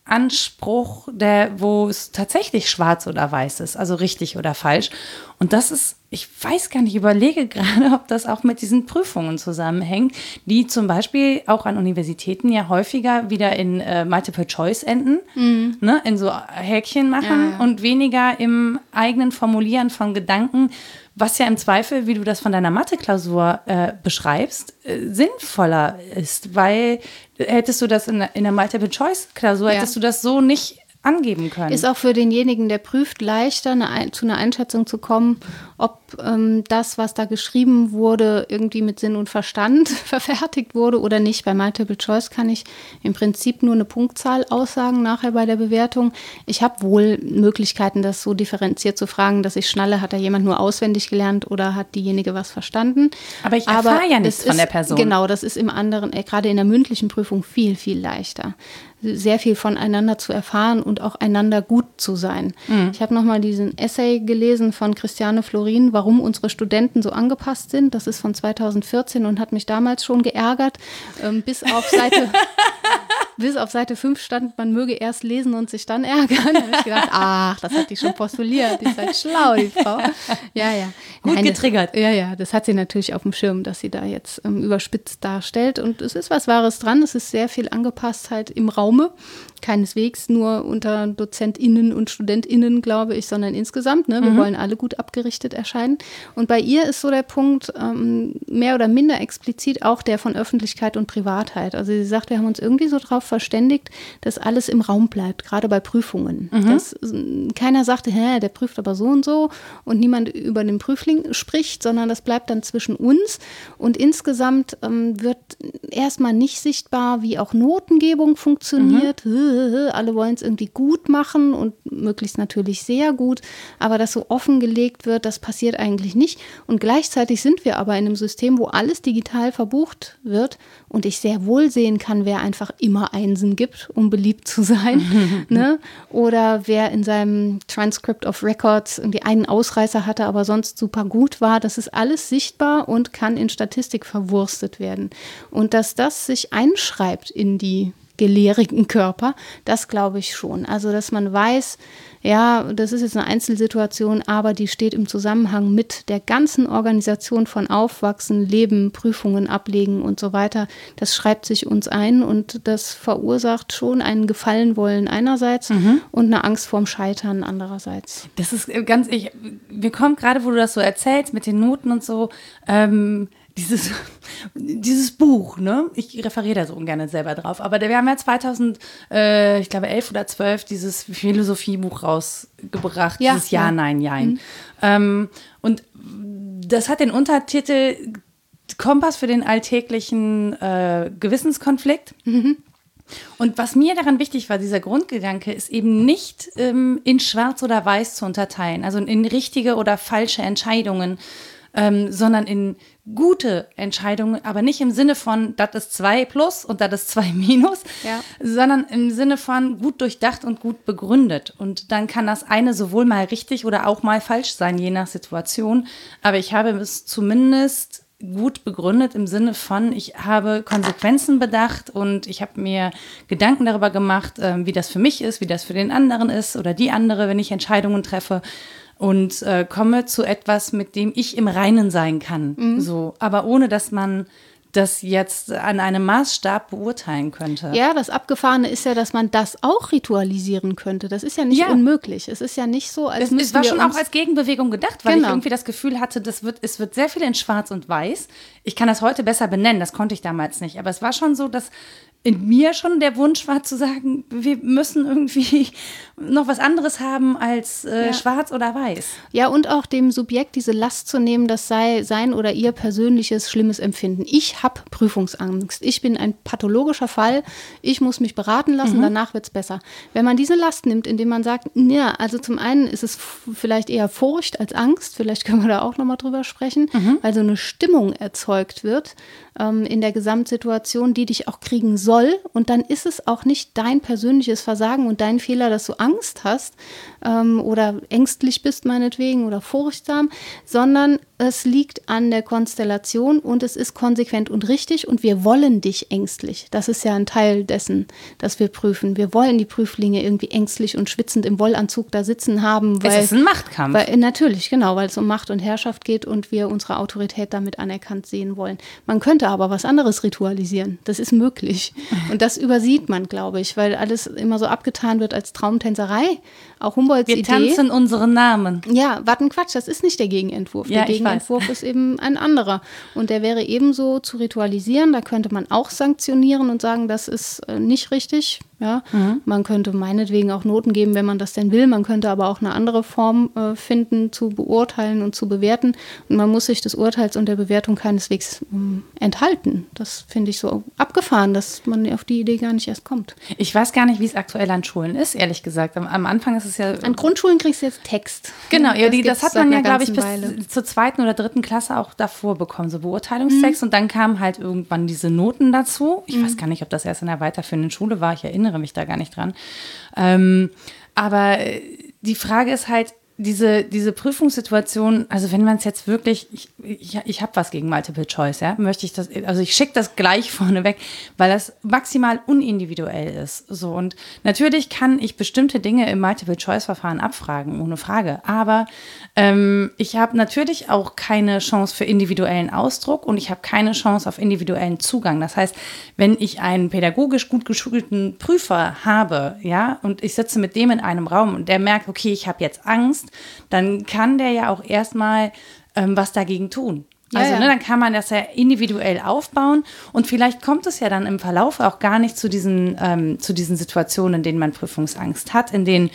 [0.08, 4.90] Bewertungsanspruch, der, wo es tatsächlich schwarz oder weiß ist, also richtig oder falsch.
[5.38, 9.38] Und das ist ich weiß gar nicht, überlege gerade, ob das auch mit diesen Prüfungen
[9.38, 10.14] zusammenhängt,
[10.46, 15.76] die zum Beispiel auch an Universitäten ja häufiger wieder in äh, Multiple Choice enden, mhm.
[15.80, 17.58] ne, in so Häkchen machen ja, ja.
[17.58, 20.70] und weniger im eigenen Formulieren von Gedanken,
[21.18, 26.54] was ja im Zweifel, wie du das von deiner Mathe-Klausur äh, beschreibst, äh, sinnvoller ist,
[26.54, 27.00] weil
[27.38, 29.78] hättest du das in, in der Multiple Choice Klausur, ja.
[29.78, 31.72] hättest du das so nicht angeben können.
[31.72, 35.40] Ist auch für denjenigen, der prüft, leichter eine, zu einer Einschätzung zu kommen,
[35.78, 41.20] ob ähm, das, was da geschrieben wurde, irgendwie mit Sinn und Verstand verfertigt wurde oder
[41.20, 41.44] nicht.
[41.44, 42.64] Bei Multiple Choice kann ich
[43.04, 46.12] im Prinzip nur eine Punktzahl aussagen nachher bei der Bewertung.
[46.46, 50.44] Ich habe wohl Möglichkeiten, das so differenziert zu fragen, dass ich schnalle, hat da jemand
[50.44, 53.12] nur auswendig gelernt oder hat diejenige was verstanden.
[53.44, 54.96] Aber ich erfahre ja nichts von der Person.
[54.96, 58.54] Genau, das ist im anderen, äh, gerade in der mündlichen Prüfung viel, viel leichter
[59.00, 62.52] sehr viel voneinander zu erfahren und auch einander gut zu sein.
[62.66, 62.90] Mhm.
[62.92, 67.94] Ich habe nochmal diesen Essay gelesen von Christiane Florin, warum unsere Studenten so angepasst sind.
[67.94, 70.78] Das ist von 2014 und hat mich damals schon geärgert.
[71.22, 72.30] Ähm, bis auf Seite
[73.36, 76.54] bis auf Seite 5 stand, man möge erst lesen und sich dann ärgern.
[76.54, 78.80] Da habe ich gedacht, ach, das hat die schon postuliert.
[78.80, 79.98] Die ist halt schlau, die Frau.
[80.54, 80.88] Ja, ja.
[81.22, 81.94] Gut Nein, getriggert.
[81.94, 84.62] Das, ja, ja, das hat sie natürlich auf dem Schirm, dass sie da jetzt ähm,
[84.62, 85.78] überspitzt darstellt.
[85.78, 87.02] Und es ist was Wahres dran.
[87.02, 89.12] Es ist sehr viel Angepasstheit im Raume
[89.62, 94.08] keineswegs nur unter DozentInnen und StudentInnen, glaube ich, sondern insgesamt.
[94.08, 94.22] Ne?
[94.22, 94.36] Wir mhm.
[94.36, 95.98] wollen alle gut abgerichtet erscheinen.
[96.34, 100.36] Und bei ihr ist so der Punkt ähm, mehr oder minder explizit auch der von
[100.36, 101.74] Öffentlichkeit und Privatheit.
[101.74, 103.90] Also sie sagt, wir haben uns irgendwie so darauf verständigt,
[104.20, 106.50] dass alles im Raum bleibt, gerade bei Prüfungen.
[106.52, 106.66] Mhm.
[106.66, 109.50] Dass äh, keiner sagte, hä, der prüft aber so und so
[109.84, 113.38] und niemand über den Prüfling spricht, sondern das bleibt dann zwischen uns.
[113.76, 115.38] Und insgesamt ähm, wird
[115.90, 119.24] erstmal nicht sichtbar, wie auch Notengebung funktioniert.
[119.24, 119.47] Mhm
[119.92, 123.40] alle wollen es irgendwie gut machen und möglichst natürlich sehr gut,
[123.78, 126.40] aber das so offengelegt wird, das passiert eigentlich nicht.
[126.66, 130.58] Und gleichzeitig sind wir aber in einem System, wo alles digital verbucht wird
[130.88, 135.46] und ich sehr wohl sehen kann, wer einfach immer Einsen gibt, um beliebt zu sein.
[135.48, 135.78] ne?
[136.10, 141.40] Oder wer in seinem Transcript of Records irgendwie einen Ausreißer hatte, aber sonst super gut
[141.40, 141.60] war.
[141.60, 145.10] Das ist alles sichtbar und kann in Statistik verwurstet werden.
[145.50, 149.34] Und dass das sich einschreibt in die gelehrigen Körper.
[149.64, 150.66] Das glaube ich schon.
[150.66, 151.78] Also, dass man weiß,
[152.20, 157.46] ja, das ist jetzt eine Einzelsituation, aber die steht im Zusammenhang mit der ganzen Organisation
[157.46, 160.66] von Aufwachsen, Leben, Prüfungen ablegen und so weiter.
[160.96, 166.00] Das schreibt sich uns ein und das verursacht schon einen Gefallenwollen einerseits mhm.
[166.10, 168.28] und eine Angst vorm Scheitern andererseits.
[168.36, 169.30] Das ist ganz, ich,
[169.70, 172.30] mir kommt gerade, wo du das so erzählst mit den Noten und so,
[172.66, 173.90] ähm, dieses,
[174.54, 175.90] dieses Buch, ne?
[175.94, 178.78] Ich referiere da so ungern selber drauf, aber wir haben ja 2000,
[179.10, 183.72] äh, ich glaube 11 oder 12 dieses Philosophiebuch rausgebracht, ja, dieses Ja, ja.
[183.72, 184.28] Nein, Jein.
[184.28, 184.38] Mhm.
[184.82, 185.28] Ähm,
[185.60, 185.82] und
[186.66, 187.96] das hat den Untertitel
[188.76, 192.14] Kompass für den alltäglichen äh, Gewissenskonflikt.
[192.24, 192.58] Mhm.
[193.38, 197.84] Und was mir daran wichtig war, dieser Grundgedanke, ist eben nicht ähm, in Schwarz oder
[197.84, 201.18] Weiß zu unterteilen, also in richtige oder falsche Entscheidungen,
[201.74, 202.76] ähm, sondern in
[203.14, 207.32] gute Entscheidungen, aber nicht im Sinne von, das ist zwei plus und das ist zwei
[207.34, 208.20] minus, ja.
[208.42, 211.54] sondern im Sinne von gut durchdacht und gut begründet.
[211.58, 215.06] Und dann kann das eine sowohl mal richtig oder auch mal falsch sein, je nach
[215.06, 215.86] Situation.
[216.22, 222.26] Aber ich habe es zumindest gut begründet im Sinne von, ich habe Konsequenzen bedacht und
[222.26, 222.90] ich habe mir
[223.28, 226.56] Gedanken darüber gemacht, äh, wie das für mich ist, wie das für den anderen ist
[226.56, 228.42] oder die andere, wenn ich Entscheidungen treffe
[228.98, 232.54] und äh, komme zu etwas, mit dem ich im Reinen sein kann.
[232.58, 232.80] Mhm.
[232.80, 234.26] So, aber ohne dass man
[234.72, 237.72] das jetzt an einem Maßstab beurteilen könnte.
[237.74, 241.08] Ja, das Abgefahrene ist ja, dass man das auch ritualisieren könnte.
[241.08, 241.68] Das ist ja nicht ja.
[241.68, 242.28] unmöglich.
[242.28, 245.28] Es ist ja nicht so, als Es war schon auch als Gegenbewegung gedacht, weil genau.
[245.28, 248.28] ich irgendwie das Gefühl hatte, das wird, es wird sehr viel in Schwarz und Weiß.
[248.62, 250.78] Ich kann das heute besser benennen, das konnte ich damals nicht.
[250.78, 251.70] Aber es war schon so, dass
[252.24, 255.68] in mir schon der Wunsch war zu sagen, wir müssen irgendwie
[256.16, 258.12] noch was anderes haben als äh, ja.
[258.12, 259.06] schwarz oder weiß.
[259.32, 263.50] Ja, und auch dem Subjekt diese Last zu nehmen, das sei sein oder ihr persönliches
[263.50, 264.24] schlimmes Empfinden.
[264.26, 265.82] Ich habe Prüfungsangst.
[265.82, 267.44] Ich bin ein pathologischer Fall.
[267.82, 269.02] Ich muss mich beraten lassen, mhm.
[269.02, 269.78] danach wird es besser.
[270.12, 273.16] Wenn man diese Last nimmt, indem man sagt, ja, also zum einen ist es
[273.54, 277.18] vielleicht eher Furcht als Angst, vielleicht können wir da auch nochmal drüber sprechen, mhm.
[277.22, 279.14] weil so eine Stimmung erzeugt wird,
[279.58, 282.36] ähm, in der Gesamtsituation, die dich auch kriegen soll.
[282.52, 286.44] Und dann ist es auch nicht dein persönliches Versagen und dein Fehler, dass du Angst
[286.44, 286.74] hast
[287.24, 290.30] ähm, oder ängstlich bist meinetwegen oder furchtsam,
[290.64, 295.80] sondern es liegt an der Konstellation und es ist konsequent und richtig und wir wollen
[295.80, 296.66] dich ängstlich.
[296.72, 299.16] Das ist ja ein Teil dessen, dass wir prüfen.
[299.16, 303.00] Wir wollen die Prüflinge irgendwie ängstlich und schwitzend im Wollanzug da sitzen haben.
[303.04, 303.94] Weil, es ist ein Machtkampf.
[303.94, 307.78] Weil, natürlich, genau, weil es um Macht und Herrschaft geht und wir unsere Autorität damit
[307.78, 308.78] anerkannt sehen wollen.
[309.06, 310.98] Man könnte aber was anderes ritualisieren.
[311.04, 311.94] Das ist möglich.
[312.30, 316.40] Und das übersieht man, glaube ich, weil alles immer so abgetan wird als Traumtänzerei.
[316.78, 317.48] Auch Humboldts wir Idee.
[317.48, 318.82] Wir tanzen unseren Namen.
[318.90, 320.88] Ja, warten Quatsch, das ist nicht der Gegenentwurf.
[320.88, 322.82] Ja, der Gegenentwurf ist eben ein anderer.
[323.14, 325.12] Und der wäre ebenso zu ritualisieren.
[325.12, 328.60] Da könnte man auch sanktionieren und sagen, das ist äh, nicht richtig.
[328.80, 329.40] Ja, mhm.
[329.44, 331.88] man könnte meinetwegen auch Noten geben, wenn man das denn will.
[331.88, 335.96] Man könnte aber auch eine andere Form äh, finden, zu beurteilen und zu bewerten.
[336.28, 339.88] Und man muss sich des Urteils und der Bewertung keineswegs ähm, enthalten.
[339.94, 343.34] Das finde ich so abgefahren, dass man auf die Idee gar nicht erst kommt.
[343.56, 345.96] Ich weiß gar nicht, wie es aktuell an Schulen ist, ehrlich gesagt.
[345.96, 346.92] Am, am Anfang ist es ja.
[347.02, 348.52] An Grundschulen kriegst du jetzt Text.
[348.70, 350.68] Genau, ja, das, die, das hat man ja, glaube ich, bis Weile.
[350.68, 353.82] zur zweiten oder dritten Klasse auch davor bekommen, so Beurteilungstext.
[353.82, 353.86] Mhm.
[353.86, 356.22] Und dann kamen halt irgendwann diese Noten dazu.
[356.26, 356.44] Ich mhm.
[356.44, 358.34] weiß gar nicht, ob das erst in der weiterführenden Schule war.
[358.34, 359.54] Ich erinnere erinnere mich da gar nicht dran.
[360.16, 360.70] Ähm,
[361.14, 361.58] aber
[362.20, 367.20] die Frage ist halt, diese, diese Prüfungssituation, also wenn man es jetzt wirklich, ich, ich,
[367.24, 370.50] ich habe was gegen Multiple Choice, ja, möchte ich das, also ich schicke das gleich
[370.50, 370.96] vorneweg,
[371.36, 373.64] weil das maximal unindividuell ist.
[373.68, 378.40] So und natürlich kann ich bestimmte Dinge im Multiple Choice Verfahren abfragen, ohne Frage.
[378.44, 378.86] Aber
[379.36, 384.28] ähm, ich habe natürlich auch keine Chance für individuellen Ausdruck und ich habe keine Chance
[384.28, 385.40] auf individuellen Zugang.
[385.40, 385.76] Das heißt,
[386.16, 390.98] wenn ich einen pädagogisch gut geschulten Prüfer habe, ja, und ich sitze mit dem in
[390.98, 393.27] einem Raum und der merkt, okay, ich habe jetzt Angst,
[393.70, 395.52] dann kann der ja auch erstmal
[395.94, 397.04] ähm, was dagegen tun.
[397.32, 401.10] Ja, also, ne, dann kann man das ja individuell aufbauen und vielleicht kommt es ja
[401.10, 404.72] dann im Verlauf auch gar nicht zu diesen, ähm, zu diesen Situationen, in denen man
[404.72, 406.10] Prüfungsangst hat, in denen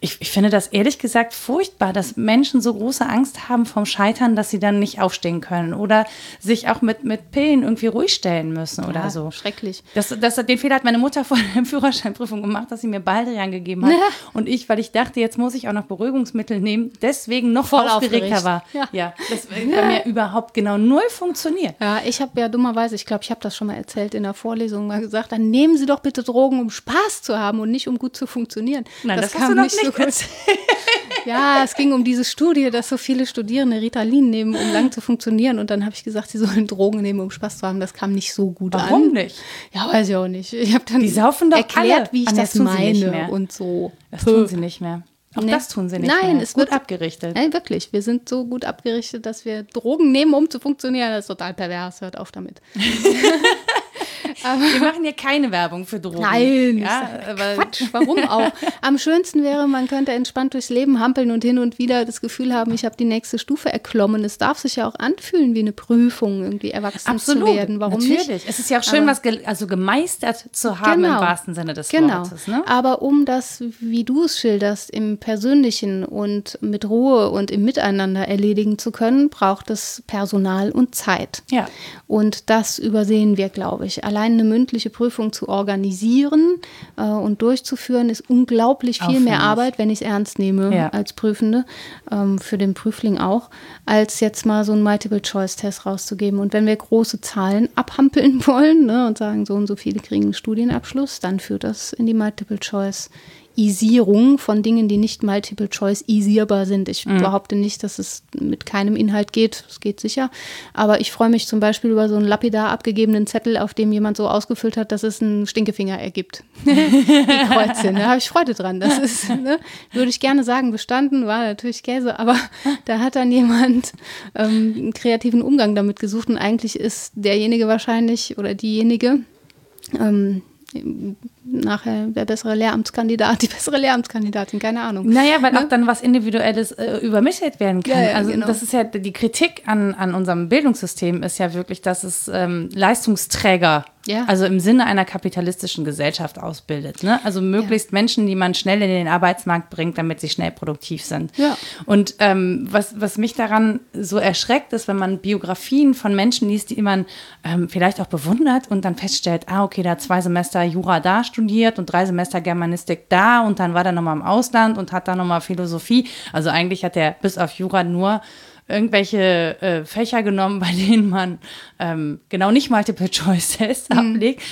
[0.00, 4.36] ich, ich finde das ehrlich gesagt furchtbar, dass Menschen so große Angst haben vom Scheitern,
[4.36, 6.06] dass sie dann nicht aufstehen können oder
[6.38, 9.30] sich auch mit, mit Pillen irgendwie ruhig stellen müssen oder ja, so.
[9.30, 9.82] Schrecklich.
[9.94, 13.50] Das, das, den Fehler hat meine Mutter vor der Führerscheinprüfung gemacht, dass sie mir Baldrian
[13.50, 13.92] gegeben hat.
[13.92, 13.98] Ja.
[14.34, 17.88] Und ich, weil ich dachte, jetzt muss ich auch noch Beruhigungsmittel nehmen, deswegen noch Voll
[17.88, 18.64] aufgeregter war.
[18.72, 21.74] Ja, ja das bei mir überhaupt genau null funktioniert.
[21.80, 24.34] Ja, ich habe ja dummerweise, ich glaube, ich habe das schon mal erzählt in der
[24.34, 27.88] Vorlesung mal gesagt, dann nehmen Sie doch bitte Drogen, um Spaß zu haben und nicht
[27.88, 28.84] um gut zu funktionieren.
[29.02, 30.24] Nein, das, das kam nicht so
[31.26, 35.00] ja, es ging um diese Studie, dass so viele Studierende Ritalin nehmen, um lang zu
[35.00, 35.58] funktionieren.
[35.58, 37.80] Und dann habe ich gesagt, sie sollen Drogen nehmen, um Spaß zu haben.
[37.80, 38.92] Das kam nicht so gut Warum an.
[38.92, 39.36] Warum nicht?
[39.72, 40.52] Ja, weiß ich auch nicht.
[40.52, 43.92] Ich habe dann Die saufen doch erklärt, wie ich das, das meine und so.
[44.10, 45.02] Das tun sie nicht mehr.
[45.36, 45.50] Auch nee.
[45.50, 46.42] das tun sie nicht Nein, mehr.
[46.42, 47.34] es wird abgerichtet.
[47.34, 47.92] Nein, wirklich.
[47.92, 51.10] Wir sind so gut abgerichtet, dass wir Drogen nehmen, um zu funktionieren.
[51.10, 52.00] Das ist total pervers.
[52.00, 52.62] Hört auf damit.
[54.42, 56.20] wir machen hier keine Werbung für Drogen.
[56.20, 57.08] Nein, ja,
[57.54, 58.52] Quatsch, warum auch?
[58.82, 62.54] Am schönsten wäre, man könnte entspannt durchs Leben hampeln und hin und wieder das Gefühl
[62.54, 64.24] haben, ich habe die nächste Stufe erklommen.
[64.24, 67.80] Es darf sich ja auch anfühlen wie eine Prüfung, irgendwie erwachsen Absolut, zu werden.
[67.80, 68.28] Warum natürlich.
[68.28, 68.48] nicht?
[68.48, 71.54] Es ist ja auch schön, aber, was ge also gemeistert zu haben genau, im wahrsten
[71.54, 72.18] Sinne des genau.
[72.18, 72.46] Wortes.
[72.46, 72.62] Ne?
[72.66, 78.26] Aber um das, wie du es schilderst, im Persönlichen und mit Ruhe und im Miteinander
[78.26, 81.42] erledigen zu können, braucht es Personal und Zeit.
[81.50, 81.68] Ja.
[82.06, 84.04] Und das übersehen wir, glaube ich.
[84.04, 86.56] Allein eine mündliche Prüfung zu organisieren
[86.96, 90.88] äh, und durchzuführen, ist unglaublich viel mehr Arbeit, wenn ich es ernst nehme ja.
[90.90, 91.64] als Prüfende,
[92.10, 93.50] ähm, für den Prüfling auch,
[93.84, 96.40] als jetzt mal so einen Multiple-Choice-Test rauszugeben.
[96.40, 100.24] Und wenn wir große Zahlen abhampeln wollen ne, und sagen, so und so viele kriegen
[100.24, 103.10] einen Studienabschluss, dann führt das in die Multiple-Choice
[103.56, 106.88] Isierung von Dingen, die nicht Multiple Choice isierbar sind.
[106.88, 107.18] Ich mhm.
[107.18, 109.64] behaupte nicht, dass es mit keinem Inhalt geht.
[109.68, 110.30] Es geht sicher.
[110.74, 114.16] Aber ich freue mich zum Beispiel über so einen lapidar abgegebenen Zettel, auf dem jemand
[114.16, 116.44] so ausgefüllt hat, dass es einen Stinkefinger ergibt.
[116.64, 117.96] die Kreuzchen.
[117.96, 118.80] Da habe ich Freude dran.
[118.80, 119.58] Das ist, ne,
[119.92, 122.36] würde ich gerne sagen, bestanden, war natürlich Käse, aber
[122.84, 123.92] da hat dann jemand
[124.34, 129.20] ähm, einen kreativen Umgang damit gesucht und eigentlich ist derjenige wahrscheinlich oder diejenige,
[129.98, 130.42] ähm,
[131.46, 135.08] nachher der bessere Lehramtskandidat, die bessere Lehramtskandidatin, keine Ahnung.
[135.08, 135.60] Naja, weil ne?
[135.60, 138.02] auch dann was Individuelles äh, übermittelt werden kann.
[138.02, 138.46] Ja, ja, also genau.
[138.46, 142.68] das ist ja die Kritik an, an unserem Bildungssystem ist ja wirklich, dass es ähm,
[142.72, 144.24] Leistungsträger ja.
[144.26, 147.02] Also im Sinne einer kapitalistischen Gesellschaft ausbildet.
[147.02, 147.20] Ne?
[147.24, 147.94] Also möglichst ja.
[147.94, 151.36] Menschen, die man schnell in den Arbeitsmarkt bringt, damit sie schnell produktiv sind.
[151.36, 151.56] Ja.
[151.86, 156.70] Und ähm, was, was mich daran so erschreckt, ist, wenn man Biografien von Menschen liest,
[156.70, 157.04] die man
[157.42, 161.24] ähm, vielleicht auch bewundert und dann feststellt, ah, okay, da hat zwei Semester Jura da
[161.24, 161.35] studiert
[161.78, 165.14] und drei Semester Germanistik da und dann war er nochmal im Ausland und hat da
[165.14, 166.08] nochmal Philosophie.
[166.32, 168.20] Also eigentlich hat er bis auf Jura nur
[168.68, 171.38] irgendwelche äh, Fächer genommen, bei denen man
[171.78, 173.98] ähm, genau nicht Multiple-Choice-Tests mhm.
[173.98, 174.42] ablegt.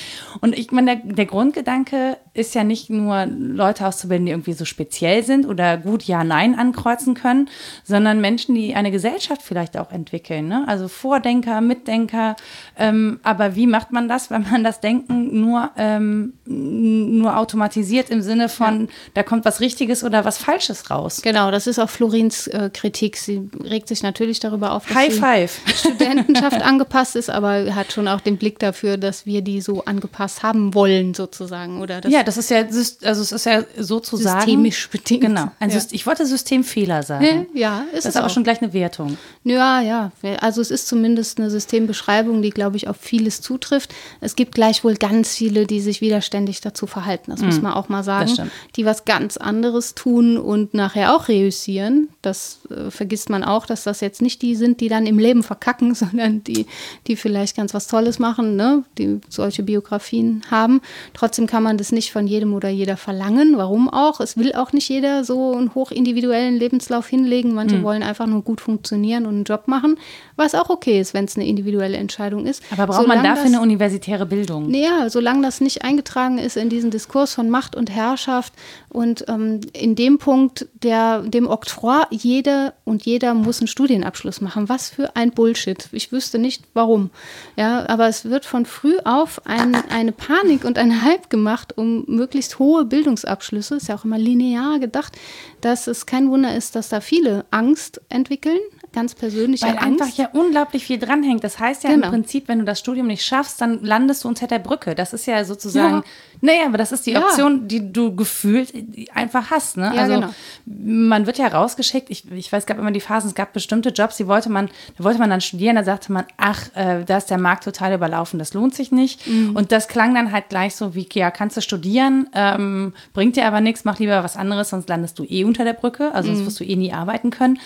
[0.40, 4.64] Und ich meine, der, der Grundgedanke ist ja nicht nur Leute auszubilden, die irgendwie so
[4.64, 7.48] speziell sind oder gut Ja, Nein ankreuzen können,
[7.84, 10.48] sondern Menschen, die eine Gesellschaft vielleicht auch entwickeln.
[10.48, 10.64] Ne?
[10.66, 12.34] Also Vordenker, Mitdenker.
[12.76, 18.20] Ähm, aber wie macht man das, wenn man das Denken nur, ähm, nur automatisiert im
[18.20, 18.86] Sinne von, ja.
[19.14, 21.22] da kommt was Richtiges oder was Falsches raus?
[21.22, 23.16] Genau, das ist auch Florins äh, Kritik.
[23.16, 25.60] Sie regt sich natürlich darüber auf, dass High die five.
[25.74, 30.44] Studentenschaft angepasst ist, aber hat schon auch den Blick dafür, dass wir die so angepasst
[30.44, 31.80] haben wollen, sozusagen.
[31.80, 34.40] Oder ja, das ist ja, also es ist ja sozusagen.
[34.40, 35.22] Systemisch bedingt.
[35.22, 35.50] Genau.
[35.60, 35.68] Ja.
[35.90, 37.46] ich wollte Systemfehler sagen.
[37.54, 38.30] Ja, ist das ist aber auch.
[38.30, 39.18] schon gleich eine Wertung.
[39.42, 40.12] Ja, ja.
[40.40, 43.94] Also es ist zumindest eine Systembeschreibung, die, glaube ich, auf vieles zutrifft.
[44.20, 47.30] Es gibt gleichwohl ganz viele, die sich widerständig dazu verhalten.
[47.30, 47.46] Das mhm.
[47.46, 48.50] muss man auch mal sagen.
[48.76, 52.08] Die was ganz anderes tun und nachher auch reüssieren.
[52.22, 55.42] Das äh, vergisst man auch, dass das jetzt nicht die sind, die dann im Leben
[55.42, 56.66] verkacken, sondern die,
[57.06, 58.84] die vielleicht ganz was Tolles machen, ne?
[58.98, 60.80] die solche Biografien haben.
[61.12, 63.56] Trotzdem kann man das nicht von jedem oder jeder verlangen.
[63.56, 64.20] Warum auch?
[64.20, 67.54] Es will auch nicht jeder so einen hochindividuellen Lebenslauf hinlegen.
[67.54, 67.82] Manche mhm.
[67.82, 69.96] wollen einfach nur gut funktionieren und einen Job machen,
[70.36, 72.62] was auch okay ist, wenn es eine individuelle Entscheidung ist.
[72.70, 74.70] Aber braucht solange man dafür das, eine universitäre Bildung?
[74.70, 78.52] Naja, solange das nicht eingetragen ist in diesen Diskurs von Macht und Herrschaft
[78.94, 84.68] und ähm, in dem Punkt, der, dem Oktroi, jeder und jeder muss einen Studienabschluss machen.
[84.68, 85.88] Was für ein Bullshit.
[85.90, 87.10] Ich wüsste nicht warum.
[87.56, 92.04] Ja, aber es wird von früh auf ein, eine Panik und ein Hype gemacht um
[92.06, 93.74] möglichst hohe Bildungsabschlüsse.
[93.74, 95.18] Ist ja auch immer linear gedacht,
[95.60, 98.60] dass es kein Wunder ist, dass da viele Angst entwickeln,
[98.94, 100.02] ganz persönliche Weil Angst.
[100.02, 101.44] einfach ja unglaublich viel dranhängt.
[101.44, 102.06] Das heißt ja genau.
[102.06, 104.94] im Prinzip, wenn du das Studium nicht schaffst, dann landest du unter der Brücke.
[104.94, 106.02] Das ist ja sozusagen, ja.
[106.40, 107.20] naja, aber das ist die ja.
[107.20, 108.72] Option, die du gefühlt
[109.12, 109.76] einfach hast.
[109.76, 109.92] Ne?
[109.94, 110.28] Ja, also genau.
[110.66, 112.08] man wird ja rausgeschickt.
[112.10, 114.70] Ich, ich weiß, es gab immer die Phasen, es gab bestimmte Jobs, die wollte man,
[114.96, 117.94] da wollte man dann studieren, da sagte man, ach, äh, da ist der Markt total
[117.94, 119.26] überlaufen, das lohnt sich nicht.
[119.26, 119.56] Mhm.
[119.56, 123.46] Und das klang dann halt gleich so wie, ja, kannst du studieren, ähm, bringt dir
[123.46, 126.40] aber nichts, mach lieber was anderes, sonst landest du eh unter der Brücke, also sonst
[126.40, 126.46] mhm.
[126.46, 127.58] wirst du eh nie arbeiten können.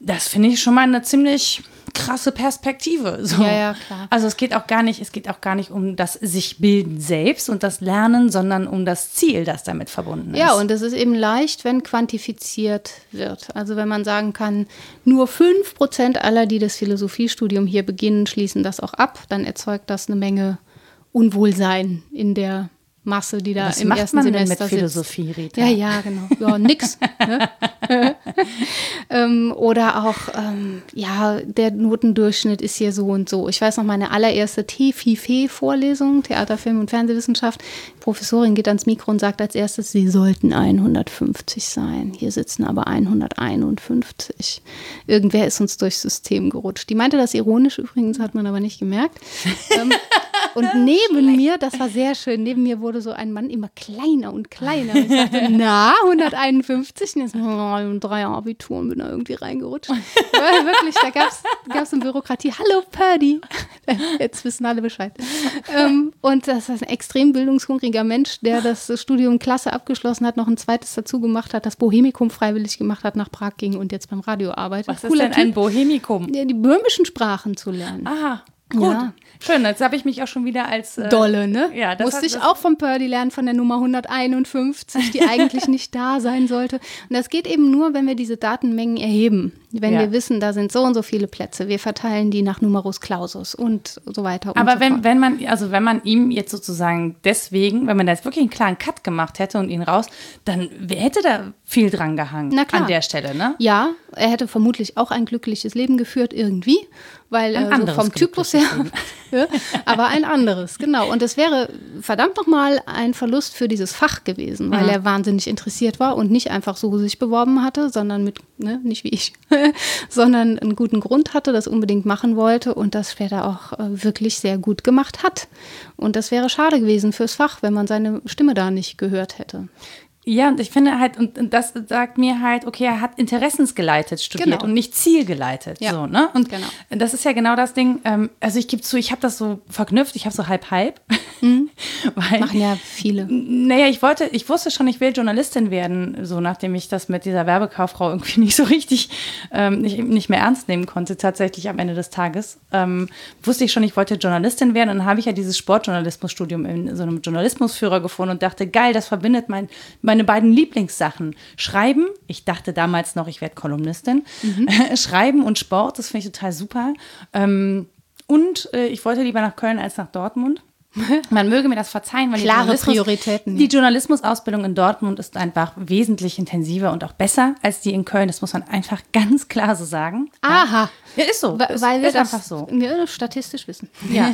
[0.00, 1.62] Das finde ich schon mal eine ziemlich
[1.94, 3.18] krasse Perspektive.
[3.22, 3.42] So.
[3.42, 4.06] Ja, ja, klar.
[4.10, 7.00] Also es geht auch gar nicht, es geht auch gar nicht um das sich bilden
[7.00, 10.38] selbst und das Lernen, sondern um das Ziel, das damit verbunden ist.
[10.38, 13.48] Ja, und es ist eben leicht, wenn quantifiziert wird.
[13.54, 14.66] Also wenn man sagen kann,
[15.04, 20.08] nur 5% aller, die das Philosophiestudium hier beginnen, schließen das auch ab, dann erzeugt das
[20.08, 20.58] eine Menge
[21.12, 22.70] Unwohlsein in der
[23.08, 25.60] Masse, die da Was im ersten Semester denn mit Philosophie, Rita?
[25.60, 26.28] Ja, ja, genau.
[26.38, 26.98] Ja, nix.
[27.26, 27.48] ne?
[29.10, 33.48] ähm, oder auch, ähm, ja, der Notendurchschnitt ist hier so und so.
[33.48, 37.62] Ich weiß noch, meine allererste TFIFE-Vorlesung, Theater, Film und Fernsehwissenschaft.
[37.96, 42.12] Die Professorin geht ans Mikro und sagt als erstes, sie sollten 150 sein.
[42.16, 44.62] Hier sitzen aber 151.
[45.06, 46.88] Irgendwer ist uns durchs System gerutscht.
[46.90, 49.18] Die meinte das ironisch übrigens, hat man aber nicht gemerkt.
[49.70, 49.92] ähm,
[50.54, 54.32] und neben mir, das war sehr schön, neben mir wurde so ein Mann immer kleiner
[54.32, 54.92] und kleiner.
[54.92, 57.16] Und ich dachte, na, 151?
[57.16, 59.90] Und jetzt oh, drei Abitur und bin da irgendwie reingerutscht.
[60.38, 62.52] Ja, wirklich, da gab es eine Bürokratie.
[62.52, 63.40] Hallo, Purdy.
[64.20, 65.12] Jetzt wissen alle Bescheid.
[65.74, 70.46] Ähm, und das ist ein extrem bildungshungriger Mensch, der das Studium klasse abgeschlossen hat, noch
[70.46, 74.10] ein zweites dazu gemacht hat, das Bohemikum freiwillig gemacht hat, nach Prag ging und jetzt
[74.10, 74.88] beim Radio arbeitet.
[74.88, 76.30] Was ist denn ein Bohemikum?
[76.32, 78.06] Die böhmischen Sprachen zu lernen.
[78.06, 78.44] Aha.
[78.70, 78.82] Gut.
[78.82, 79.12] Ja.
[79.40, 80.98] Schön, jetzt habe ich mich auch schon wieder als.
[80.98, 81.70] Äh, Dolle, ne?
[81.74, 85.94] Ja, das Musste ich auch von Purdy lernen, von der Nummer 151, die eigentlich nicht
[85.94, 86.76] da sein sollte.
[87.08, 89.52] Und das geht eben nur, wenn wir diese Datenmengen erheben.
[89.70, 90.00] Wenn ja.
[90.00, 91.68] wir wissen, da sind so und so viele Plätze.
[91.68, 94.56] Wir verteilen die nach Numerus Clausus und so weiter.
[94.56, 95.04] Aber so wenn, fort.
[95.04, 98.50] wenn man, also wenn man ihm jetzt sozusagen deswegen, wenn man da jetzt wirklich einen
[98.50, 100.06] klaren Cut gemacht hätte und ihn raus,
[100.44, 103.54] dann hätte da viel dran gehangen an der Stelle, ne?
[103.58, 106.78] Ja, er hätte vermutlich auch ein glückliches Leben geführt, irgendwie
[107.30, 108.62] weil äh, so vom Typus her,
[109.30, 109.46] ja,
[109.84, 111.10] aber ein anderes, genau.
[111.10, 111.68] Und es wäre
[112.00, 114.88] verdammt nochmal ein Verlust für dieses Fach gewesen, weil mhm.
[114.88, 119.04] er wahnsinnig interessiert war und nicht einfach so sich beworben hatte, sondern mit, ne, nicht
[119.04, 119.34] wie ich,
[120.08, 124.38] sondern einen guten Grund hatte, das unbedingt machen wollte und das später auch äh, wirklich
[124.38, 125.48] sehr gut gemacht hat.
[125.96, 129.68] Und das wäre schade gewesen fürs Fach, wenn man seine Stimme da nicht gehört hätte.
[130.28, 134.20] Ja, und ich finde halt, und, und, das sagt mir halt, okay, er hat interessensgeleitet
[134.20, 134.62] studiert genau.
[134.62, 135.80] und nicht zielgeleitet.
[135.80, 135.92] Ja.
[135.92, 136.28] So, ne?
[136.34, 136.66] Und genau.
[136.90, 138.00] das ist ja genau das Ding.
[138.04, 141.00] Ähm, also ich gebe zu, ich habe das so verknüpft, ich habe so halb-halb.
[141.40, 141.70] Mhm.
[142.14, 143.26] Machen ja viele.
[143.26, 147.24] Naja, ich wollte, ich wusste schon, ich will Journalistin werden, so nachdem ich das mit
[147.24, 149.08] dieser Werbekauffrau irgendwie nicht so richtig,
[149.50, 152.58] ähm, nicht, nicht mehr ernst nehmen konnte, tatsächlich am Ende des Tages.
[152.70, 153.08] Ähm,
[153.42, 156.94] wusste ich schon, ich wollte Journalistin werden und dann habe ich ja dieses Sportjournalismusstudium in
[156.94, 159.70] so einem Journalismusführer gefunden und dachte, geil, das verbindet mein,
[160.02, 161.36] mein meine beiden Lieblingssachen.
[161.56, 164.24] Schreiben, ich dachte damals noch, ich werde Kolumnistin.
[164.42, 164.68] Mhm.
[164.96, 166.94] Schreiben und Sport, das finde ich total super.
[167.32, 167.86] Ähm,
[168.26, 170.62] und äh, ich wollte lieber nach Köln als nach Dortmund.
[171.30, 173.56] Man möge mir das verzeihen, weil Klare die, Prioritäten.
[173.56, 178.26] die Journalismusausbildung in Dortmund ist einfach wesentlich intensiver und auch besser als die in Köln.
[178.26, 180.30] Das muss man einfach ganz klar so sagen.
[180.40, 180.88] Aha.
[181.16, 181.58] Ja, ist so.
[181.58, 182.68] Weil, weil wir das einfach so.
[183.06, 183.88] statistisch wissen.
[184.10, 184.32] Ja.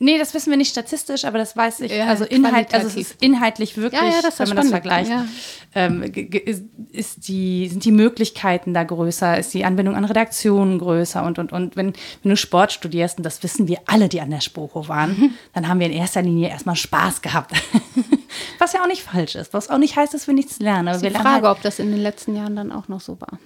[0.00, 1.92] nee, das wissen wir nicht statistisch, aber das weiß ich.
[1.92, 5.10] Ja, also, Inhalt, also es ist inhaltlich wirklich, ja, ja, das wenn man das vergleicht,
[5.10, 5.26] ja.
[5.74, 11.22] ähm, ist, ist, die, sind die Möglichkeiten da größer, ist die Anbindung an Redaktionen größer
[11.24, 11.76] und, und, und.
[11.76, 11.92] Wenn,
[12.22, 15.68] wenn du Sport studierst, und das wissen wir alle, die an der Spoko waren, dann
[15.68, 17.52] haben wir in erster Linie erstmal Spaß gehabt.
[18.58, 20.88] was ja auch nicht falsch ist, was auch nicht heißt, dass wir nichts lernen.
[20.88, 23.20] Aber ist die Frage, halt, ob das in den letzten Jahren dann auch noch so
[23.20, 23.38] war.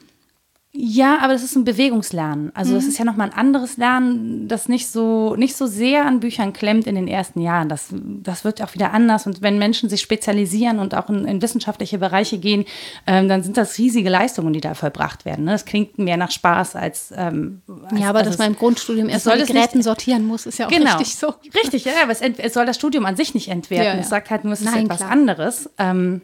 [0.78, 2.52] Ja, aber das ist ein Bewegungslernen.
[2.54, 2.76] Also mhm.
[2.76, 6.52] das ist ja nochmal ein anderes Lernen, das nicht so, nicht so sehr an Büchern
[6.52, 7.70] klemmt in den ersten Jahren.
[7.70, 9.26] Das, das wird auch wieder anders.
[9.26, 12.66] Und wenn Menschen sich spezialisieren und auch in, in wissenschaftliche Bereiche gehen,
[13.06, 15.46] ähm, dann sind das riesige Leistungen, die da vollbracht werden.
[15.46, 15.52] Ne?
[15.52, 17.12] Das klingt mehr nach Spaß als.
[17.16, 20.66] Ähm, als ja, aber dass man im Grundstudium erstmal die Geräten sortieren muss, ist ja
[20.66, 20.98] auch genau.
[20.98, 21.32] richtig so.
[21.54, 23.86] Richtig, ja, aber es, es, soll das Studium an sich nicht entwerten.
[23.86, 24.00] Ja, ja.
[24.00, 25.10] Es sagt halt nur, es ist Nein, etwas klar.
[25.10, 25.70] anderes.
[25.78, 26.20] Ähm,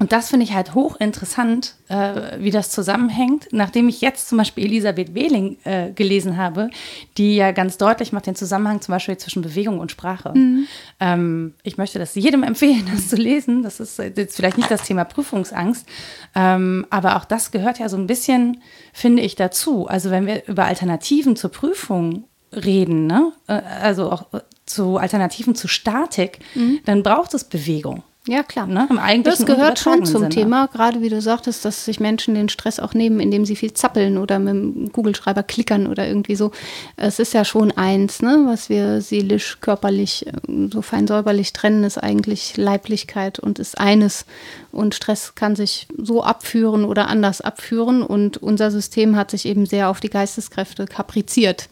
[0.00, 3.48] und das finde ich halt hochinteressant, äh, wie das zusammenhängt.
[3.52, 6.70] Nachdem ich jetzt zum Beispiel Elisabeth Wehling äh, gelesen habe,
[7.18, 10.32] die ja ganz deutlich macht den Zusammenhang zum Beispiel zwischen Bewegung und Sprache.
[10.34, 10.66] Mhm.
[11.00, 13.62] Ähm, ich möchte das jedem empfehlen, das zu lesen.
[13.62, 15.86] Das ist jetzt vielleicht nicht das Thema Prüfungsangst,
[16.34, 18.62] ähm, aber auch das gehört ja so ein bisschen,
[18.94, 19.86] finde ich, dazu.
[19.86, 22.24] Also wenn wir über Alternativen zur Prüfung
[22.54, 23.32] reden, ne?
[23.48, 24.28] Äh, also auch
[24.64, 26.80] zu Alternativen zu Statik, mhm.
[26.86, 28.02] dann braucht es Bewegung.
[28.28, 28.66] Ja, klar.
[28.66, 28.86] Ne?
[29.22, 30.28] Das gehört schon zum Sinne.
[30.28, 33.72] Thema, gerade wie du sagtest, dass sich Menschen den Stress auch nehmen, indem sie viel
[33.72, 36.52] zappeln oder mit dem Kugelschreiber klickern oder irgendwie so.
[36.96, 38.42] Es ist ja schon eins, ne?
[38.44, 40.32] was wir seelisch, körperlich, äh,
[40.70, 44.26] so fein säuberlich trennen, ist eigentlich Leiblichkeit und ist eines.
[44.72, 48.02] Und Stress kann sich so abführen oder anders abführen.
[48.02, 51.68] Und unser System hat sich eben sehr auf die Geisteskräfte kapriziert,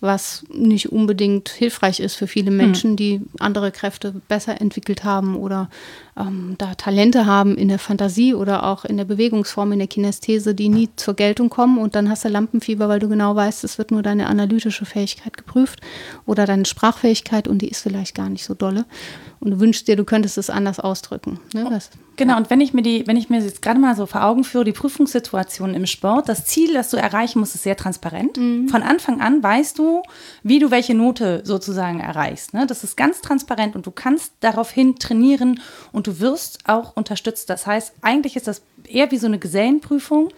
[0.00, 2.56] was nicht unbedingt hilfreich ist für viele hm.
[2.56, 5.70] Menschen, die andere Kräfte besser entwickelt haben oder
[6.20, 10.54] ähm, da Talente haben in der Fantasie oder auch in der Bewegungsform, in der Kinesthese,
[10.54, 13.78] die nie zur Geltung kommen und dann hast du Lampenfieber, weil du genau weißt, es
[13.78, 15.80] wird nur deine analytische Fähigkeit geprüft
[16.26, 18.84] oder deine Sprachfähigkeit und die ist vielleicht gar nicht so dolle
[19.40, 21.40] und du wünschst dir, du könntest es anders ausdrücken.
[21.54, 21.66] Ne?
[21.70, 24.22] Das, genau, und wenn ich mir die, wenn ich mir jetzt gerade mal so vor
[24.22, 28.36] Augen führe, die Prüfungssituation im Sport, das Ziel, das du erreichen musst, ist sehr transparent.
[28.36, 28.68] Mhm.
[28.68, 30.02] Von Anfang an weißt du,
[30.42, 32.52] wie du welche Note sozusagen erreichst.
[32.52, 32.66] Ne?
[32.66, 35.60] Das ist ganz transparent und du kannst daraufhin trainieren
[35.90, 37.50] und du wirst auch unterstützt.
[37.50, 40.32] Das heißt, eigentlich ist das eher wie so eine Gesellenprüfung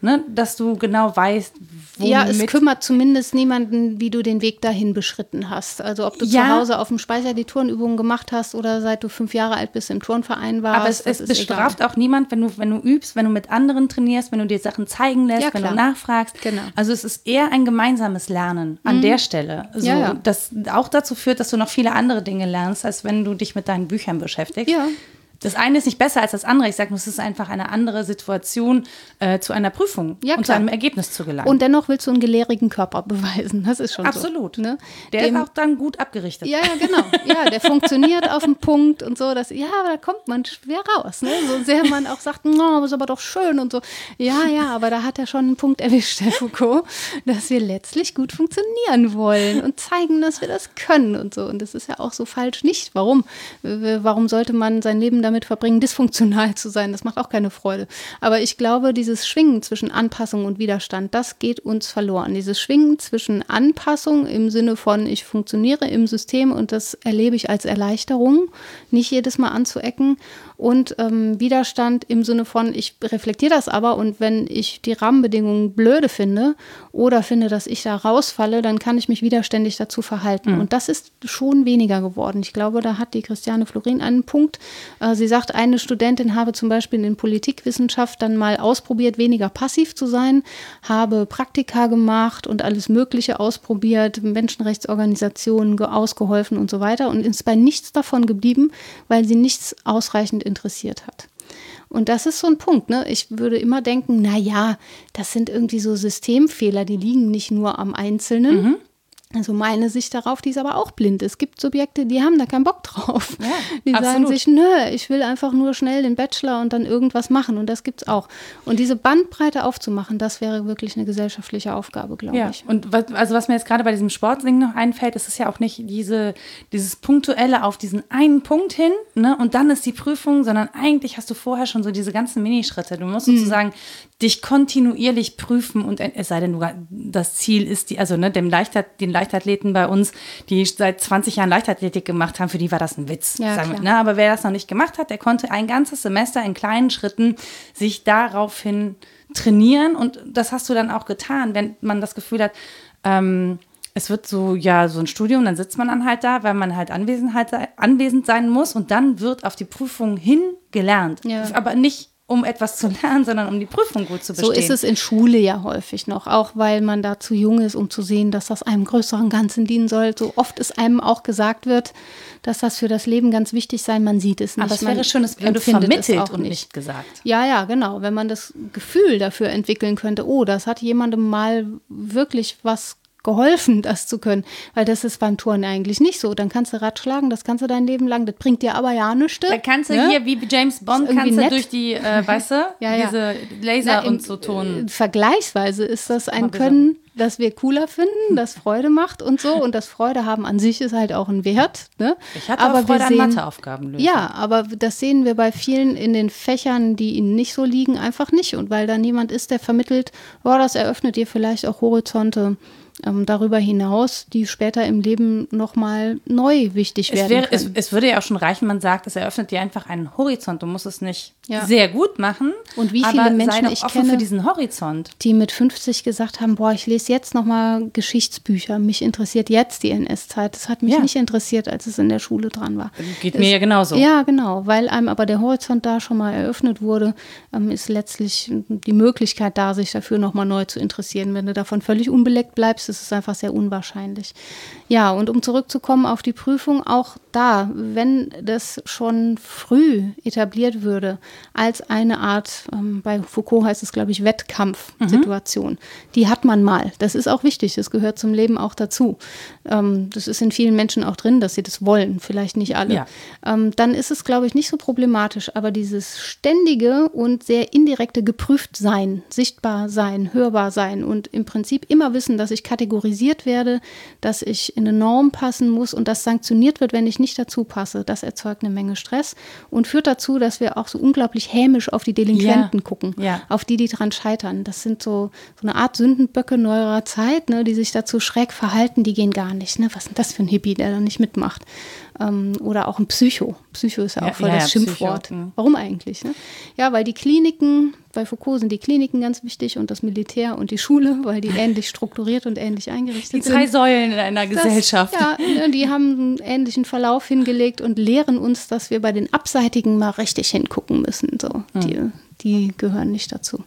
[0.00, 1.54] ne, dass du genau weißt,
[1.98, 2.10] womit.
[2.10, 5.80] Ja, es kümmert zumindest niemanden, wie du den Weg dahin beschritten hast.
[5.80, 6.42] Also ob du ja.
[6.42, 9.72] zu Hause auf dem Speicher die Turnübungen gemacht hast oder seit du fünf Jahre alt
[9.72, 10.80] bist im Turnverein warst.
[10.80, 11.90] Aber es, es bestraft egal.
[11.90, 14.58] auch niemand, wenn du, wenn du übst, wenn du mit anderen trainierst, wenn du dir
[14.58, 16.40] Sachen zeigen lässt, ja, wenn du nachfragst.
[16.42, 16.62] Genau.
[16.76, 19.02] Also es ist eher ein gemeinsames Lernen an mhm.
[19.02, 19.68] der Stelle.
[19.74, 20.14] So, ja.
[20.22, 23.54] Das auch dazu führt, dass du noch viele andere Dinge lernst, als wenn du dich
[23.54, 24.72] mit deinen Büchern beschäftigst.
[24.72, 24.86] Ja
[25.40, 26.68] das eine ist nicht besser als das andere.
[26.68, 28.84] Ich sage nur, es ist einfach eine andere Situation,
[29.20, 31.48] äh, zu einer Prüfung ja, und zu einem Ergebnis zu gelangen.
[31.48, 33.64] Und dennoch willst du einen gelehrigen Körper beweisen.
[33.64, 34.56] Das ist schon Absolut.
[34.56, 34.62] so.
[34.62, 34.78] Ne?
[35.12, 36.48] Der Dem, ist auch dann gut abgerichtet.
[36.48, 37.04] Ja, ja, genau.
[37.24, 39.34] Ja, der funktioniert auf dem Punkt und so.
[39.34, 41.22] Dass, ja, da kommt man schwer raus.
[41.22, 41.30] Ne?
[41.46, 43.80] So sehr man auch sagt, no, ist aber doch schön und so.
[44.16, 46.84] Ja, ja, aber da hat er schon einen Punkt erwischt, der Foucault,
[47.26, 51.44] dass wir letztlich gut funktionieren wollen und zeigen, dass wir das können und so.
[51.44, 52.94] Und das ist ja auch so falsch nicht.
[52.94, 53.24] Warum?
[53.62, 56.92] Warum sollte man sein Leben damit verbringen, dysfunktional zu sein.
[56.92, 57.86] Das macht auch keine Freude.
[58.20, 62.34] Aber ich glaube, dieses Schwingen zwischen Anpassung und Widerstand, das geht uns verloren.
[62.34, 67.50] Dieses Schwingen zwischen Anpassung im Sinne von, ich funktioniere im System und das erlebe ich
[67.50, 68.48] als Erleichterung,
[68.90, 70.16] nicht jedes Mal anzuecken
[70.58, 75.72] und ähm, Widerstand im Sinne von, ich reflektiere das aber und wenn ich die Rahmenbedingungen
[75.72, 76.56] blöde finde
[76.90, 80.54] oder finde, dass ich da rausfalle, dann kann ich mich widerständig dazu verhalten.
[80.54, 80.60] Mhm.
[80.60, 82.40] Und das ist schon weniger geworden.
[82.42, 84.58] Ich glaube, da hat die Christiane Florin einen Punkt.
[84.98, 89.94] Äh, sie sagt, eine Studentin habe zum Beispiel in Politikwissenschaft dann mal ausprobiert, weniger passiv
[89.94, 90.42] zu sein,
[90.82, 97.54] habe Praktika gemacht und alles Mögliche ausprobiert, Menschenrechtsorganisationen ausgeholfen und so weiter und ist bei
[97.54, 98.72] nichts davon geblieben,
[99.06, 101.28] weil sie nichts ausreichend interessiert hat.
[101.88, 102.90] Und das ist so ein Punkt.
[102.90, 103.06] Ne?
[103.08, 104.78] Ich würde immer denken, na ja,
[105.12, 108.62] das sind irgendwie so Systemfehler, die liegen nicht nur am Einzelnen.
[108.62, 108.76] Mhm.
[109.34, 111.22] Also meine Sicht darauf, die ist aber auch blind.
[111.22, 113.36] Es gibt Subjekte, die haben da keinen Bock drauf.
[113.38, 113.46] Ja,
[113.84, 114.28] die sagen absolut.
[114.28, 117.58] sich, nö, ich will einfach nur schnell den Bachelor und dann irgendwas machen.
[117.58, 118.26] Und das gibt's auch.
[118.64, 122.64] Und diese Bandbreite aufzumachen, das wäre wirklich eine gesellschaftliche Aufgabe, glaube Ja, ich.
[122.66, 125.50] und was, also was mir jetzt gerade bei diesem Sportding noch einfällt, ist es ja
[125.50, 126.32] auch nicht diese,
[126.72, 131.18] dieses Punktuelle auf diesen einen Punkt hin, ne, und dann ist die Prüfung, sondern eigentlich
[131.18, 132.96] hast du vorher schon so diese ganzen Minischritte.
[132.96, 133.74] Du musst sozusagen
[134.22, 136.58] dich kontinuierlich prüfen und es sei denn,
[136.90, 140.12] das Ziel ist die, also ne, dem Leichtat, den Leichtathleten bei uns,
[140.48, 143.38] die seit 20 Jahren Leichtathletik gemacht haben, für die war das ein Witz.
[143.38, 143.96] Ja, sagen wir, ne?
[143.96, 147.36] Aber wer das noch nicht gemacht hat, der konnte ein ganzes Semester in kleinen Schritten
[147.74, 148.96] sich daraufhin
[149.34, 149.96] trainieren.
[149.96, 152.52] Und das hast du dann auch getan, wenn man das Gefühl hat,
[153.04, 153.58] ähm,
[153.94, 156.76] es wird so, ja, so ein Studium, dann sitzt man dann halt da, weil man
[156.76, 160.40] halt anwesend, halt anwesend sein muss und dann wird auf die Prüfung hin
[160.70, 161.20] gelernt.
[161.24, 161.44] Ja.
[161.54, 164.44] Aber nicht um etwas zu lernen, sondern um die Prüfung gut zu bestehen.
[164.44, 167.74] So ist es in Schule ja häufig noch, auch weil man da zu jung ist,
[167.74, 170.14] um zu sehen, dass das einem größeren Ganzen dienen soll.
[170.16, 171.94] So oft es einem auch gesagt wird,
[172.42, 174.66] dass das für das Leben ganz wichtig sei, man sieht es nicht.
[174.66, 177.22] Aber es wäre schön, es würde vermittelt auch und nicht gesagt.
[177.24, 178.02] Ja, ja, genau.
[178.02, 183.82] Wenn man das Gefühl dafür entwickeln könnte, oh, das hat jemandem mal wirklich was geholfen,
[183.82, 184.44] das zu können.
[184.74, 186.34] Weil das ist beim Touren eigentlich nicht so.
[186.34, 188.92] Dann kannst du Rad schlagen, das kannst du dein Leben lang, das bringt dir aber
[188.92, 189.40] ja nichts.
[189.40, 190.08] Da kannst du ne?
[190.08, 191.50] hier, wie James Bond, kannst du nett.
[191.50, 193.06] durch die, äh, weißt du, Ja, ja.
[193.06, 194.86] diese Laser Na, und so Ton.
[194.86, 196.50] äh, Vergleichsweise ist das ein.
[196.50, 199.54] Können, das wir cooler finden, das Freude macht und so.
[199.54, 201.86] Und das Freude haben an sich ist halt auch ein Wert.
[201.98, 202.16] Ne?
[202.34, 204.04] Ich hatte aber auch Freude wir an sehen, Matheaufgaben lösen.
[204.04, 207.98] Ja, aber das sehen wir bei vielen in den Fächern, die ihnen nicht so liegen,
[207.98, 208.56] einfach nicht.
[208.56, 210.12] Und weil da niemand ist, der vermittelt,
[210.42, 212.56] boah, das eröffnet dir vielleicht auch Horizonte
[213.06, 217.92] ähm, darüber hinaus, die später im Leben nochmal neu wichtig Es, werden wäre, es, es
[217.92, 220.62] würde ja auch schon reichen, man sagt, es eröffnet dir einfach einen Horizont.
[220.62, 221.64] Du musst es nicht Ja.
[221.66, 222.52] sehr gut machen.
[222.76, 225.10] Und wie viele Menschen ich kenne- für diesen Horizont.
[225.22, 228.78] die mit 50 gesagt haben, boah, ich lese jetzt nochmal Geschichtsbücher.
[228.78, 230.54] Mich interessiert jetzt die NS-Zeit.
[230.54, 231.00] Das hat mich Ja.
[231.00, 232.90] nicht interessiert, als es in der Schule dran war.
[233.22, 233.96] Geht Es- mir ja genauso.
[233.96, 234.66] Ja, genau.
[234.66, 237.14] Weil einem aber der Horizont da schon mal eröffnet wurde,
[237.52, 241.32] ähm, ist letztlich die Möglichkeit da, sich dafür nochmal neu zu interessieren.
[241.34, 244.34] Wenn du davon völlig unbeleckt bleibst, ist es einfach sehr unwahrscheinlich.
[244.88, 251.18] Ja, und um zurückzukommen auf die Prüfung, auch da, wenn das schon früh etabliert würde
[251.52, 255.78] als eine Art, ähm, bei Foucault heißt es, glaube ich, Wettkampfsituation,
[256.14, 256.92] die hat man mal.
[256.98, 259.18] Das ist auch wichtig, das gehört zum Leben auch dazu.
[259.66, 262.94] Ähm, das ist in vielen Menschen auch drin, dass sie das wollen, vielleicht nicht alle.
[262.94, 263.06] Ja.
[263.44, 265.54] Ähm, dann ist es, glaube ich, nicht so problematisch.
[265.54, 271.86] Aber dieses ständige und sehr indirekte geprüft sein, sichtbar sein, hörbar sein und im Prinzip
[271.88, 273.80] immer wissen, dass ich kategorisiert werde,
[274.20, 277.64] dass ich in eine Norm passen muss und das sanktioniert wird, wenn ich nicht dazu
[277.64, 279.34] passe, das erzeugt eine Menge Stress
[279.68, 282.84] und führt dazu, dass wir auch so unglaublich hämisch auf die Delinquenten Ja.
[282.84, 283.40] gucken, Ja.
[283.48, 284.62] auf die, die dran scheitern.
[284.62, 289.02] Das sind so, so eine Art Sündenböcke neuerer Zeit, ne, die sich dazu schräg verhalten,
[289.02, 289.78] die gehen gar nicht.
[289.80, 289.88] Ne?
[289.92, 291.62] Was ist denn das für ein Hippie, der da nicht mitmacht?
[292.20, 293.54] Ähm, oder auch ein Psycho.
[293.72, 295.22] Psycho ist ja auch Ja, voll ja, das ja, Schimpfwort.
[295.24, 295.52] Psycho, mhm.
[295.54, 296.24] Warum eigentlich?
[296.24, 296.34] Ne?
[296.76, 300.72] Ja, weil die Kliniken, bei Foucault sind die Kliniken ganz wichtig und das Militär und
[300.72, 303.54] die Schule, weil die ähnlich strukturiert und ähnlich eingerichtet Die sind.
[303.54, 305.14] drei Säulen in einer Das- Gesellschaft.
[305.14, 309.32] Ja, ne, die haben einen ähnlichen Verlauf hingelegt und lehren uns, dass wir bei den
[309.32, 311.38] Abseitigen mal richtig hingucken müssen.
[311.40, 311.80] So, Hm.
[311.80, 312.00] die,
[312.42, 313.62] die gehören nicht dazu.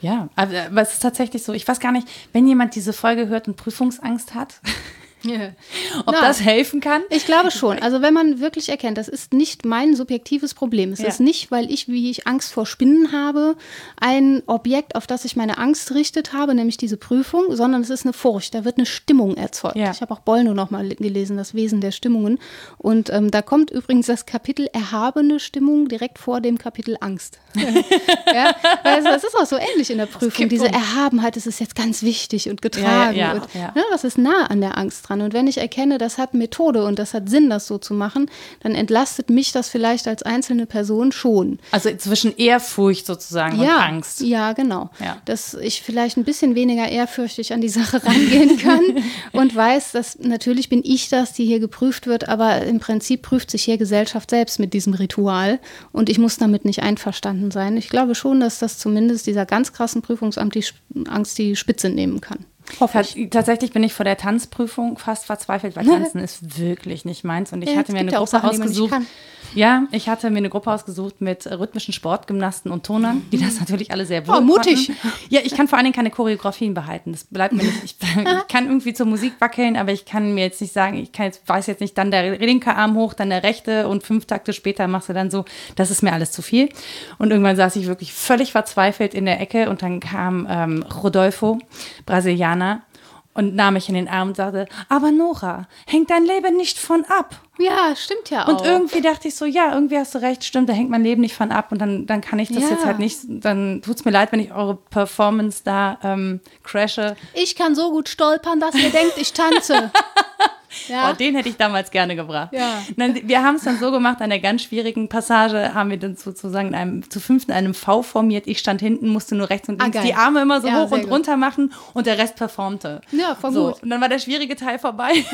[0.00, 3.28] Ja, aber, aber es ist tatsächlich so, ich weiß gar nicht, wenn jemand diese Folge
[3.28, 4.54] hört und Prüfungsangst hat,
[6.06, 6.20] ob Na.
[6.20, 7.02] das helfen kann.
[7.10, 7.78] Ich glaube schon.
[7.80, 10.92] Also wenn man wirklich erkennt, das ist nicht mein subjektives Problem.
[10.92, 11.08] Es Ja.
[11.08, 13.56] ist nicht, weil ich, wie ich Angst vor Spinnen habe,
[14.00, 18.04] ein Objekt, auf das ich meine Angst richtet habe, nämlich diese Prüfung, sondern es ist
[18.04, 18.54] eine Furcht.
[18.54, 19.76] Da wird eine Stimmung erzeugt.
[19.76, 19.90] Ja.
[19.90, 22.38] Ich habe auch Bollno noch mal gelesen, das Wesen der Stimmungen.
[22.78, 27.38] Und ähm, da kommt übrigens das Kapitel erhabene Stimmung direkt vor dem Kapitel Angst.
[27.54, 30.48] ja, also das ist auch so ähnlich in der Prüfung.
[30.48, 30.72] Diese um.
[30.72, 33.16] Erhabenheit, das ist jetzt ganz wichtig und getragen.
[33.16, 33.54] ja, und.
[33.54, 35.11] Ne, was ist nah an der Angst dran?
[35.20, 38.30] Und wenn ich erkenne, das hat Methode und das hat Sinn, das so zu machen,
[38.60, 41.58] dann entlastet mich das vielleicht als einzelne Person schon.
[41.70, 44.20] Also zwischen Ehrfurcht sozusagen ja, und Angst.
[44.20, 44.90] Ja, genau.
[45.00, 45.18] Ja.
[45.24, 48.82] Dass ich vielleicht ein bisschen weniger ehrfürchtig an die Sache rangehen kann
[49.32, 53.50] und weiß, dass natürlich bin ich das, die hier geprüft wird, aber im Prinzip prüft
[53.50, 55.58] sich hier Gesellschaft selbst mit diesem Ritual
[55.92, 57.76] und ich muss damit nicht einverstanden sein.
[57.76, 60.64] Ich glaube schon, dass das zumindest dieser ganz krassen Prüfungsamt die
[61.08, 62.44] Angst die Spitze nehmen kann.
[63.30, 67.52] Tatsächlich bin ich vor der Tanzprüfung fast verzweifelt, weil Tanzen ist wirklich nicht meins.
[67.52, 68.94] Und ich Ja, hatte mir eine Gruppe Sachen, ausgesucht.
[69.54, 73.60] Ja, ich hatte mir eine Gruppe ausgesucht mit äh, rhythmischen Sportgymnasten und Tonern, die das
[73.60, 74.90] natürlich alle sehr wohl Oh, mutig.
[75.28, 77.12] Ja, ich kann vor allen Dingen keine Choreografien behalten.
[77.12, 77.84] Das bleibt mir nicht.
[77.84, 81.12] Ich, ich kann irgendwie zur Musik wackeln, aber ich kann mir jetzt nicht sagen, ich
[81.12, 84.24] kann jetzt, weiß jetzt nicht, dann der linke Arm hoch, dann der rechte und fünf
[84.24, 85.44] Takte später machst du dann so.
[85.76, 86.70] Das ist mir alles zu viel.
[87.18, 91.58] Und irgendwann saß ich wirklich völlig verzweifelt in der Ecke und dann kam ähm, Rodolfo,
[92.06, 92.51] Brasilianer.
[93.34, 97.04] Und nahm mich in den Arm und sagte, aber Nora, hängt dein Leben nicht von
[97.06, 97.36] ab.
[97.58, 98.48] Ja, stimmt ja auch.
[98.60, 101.22] Und irgendwie dachte ich so, ja, irgendwie hast du recht, stimmt, da hängt mein Leben
[101.22, 102.70] nicht von ab und dann, dann kann ich das Ja.
[102.70, 107.16] jetzt halt nicht, dann tut's mir leid, wenn ich eure Performance da ähm, crashe.
[107.34, 109.90] ich kann so gut stolpern, dass ihr denkt, ich tanze.
[110.88, 111.10] Ja.
[111.10, 112.50] Oh, den hätte ich damals gerne gebracht.
[112.52, 112.82] Ja.
[112.96, 116.68] Wir haben es dann so gemacht, an der ganz schwierigen Passage haben wir dann sozusagen
[116.68, 118.46] in einem, zu fünften in einem V formiert.
[118.46, 120.06] Ich stand hinten, musste nur rechts und Ah, links geil.
[120.06, 121.10] die Arme immer so Ja, hoch und gut.
[121.10, 123.00] runter machen und der Rest performte.
[123.12, 123.82] Ja, voll so, gut.
[123.82, 125.12] Und dann war der schwierige Teil vorbei.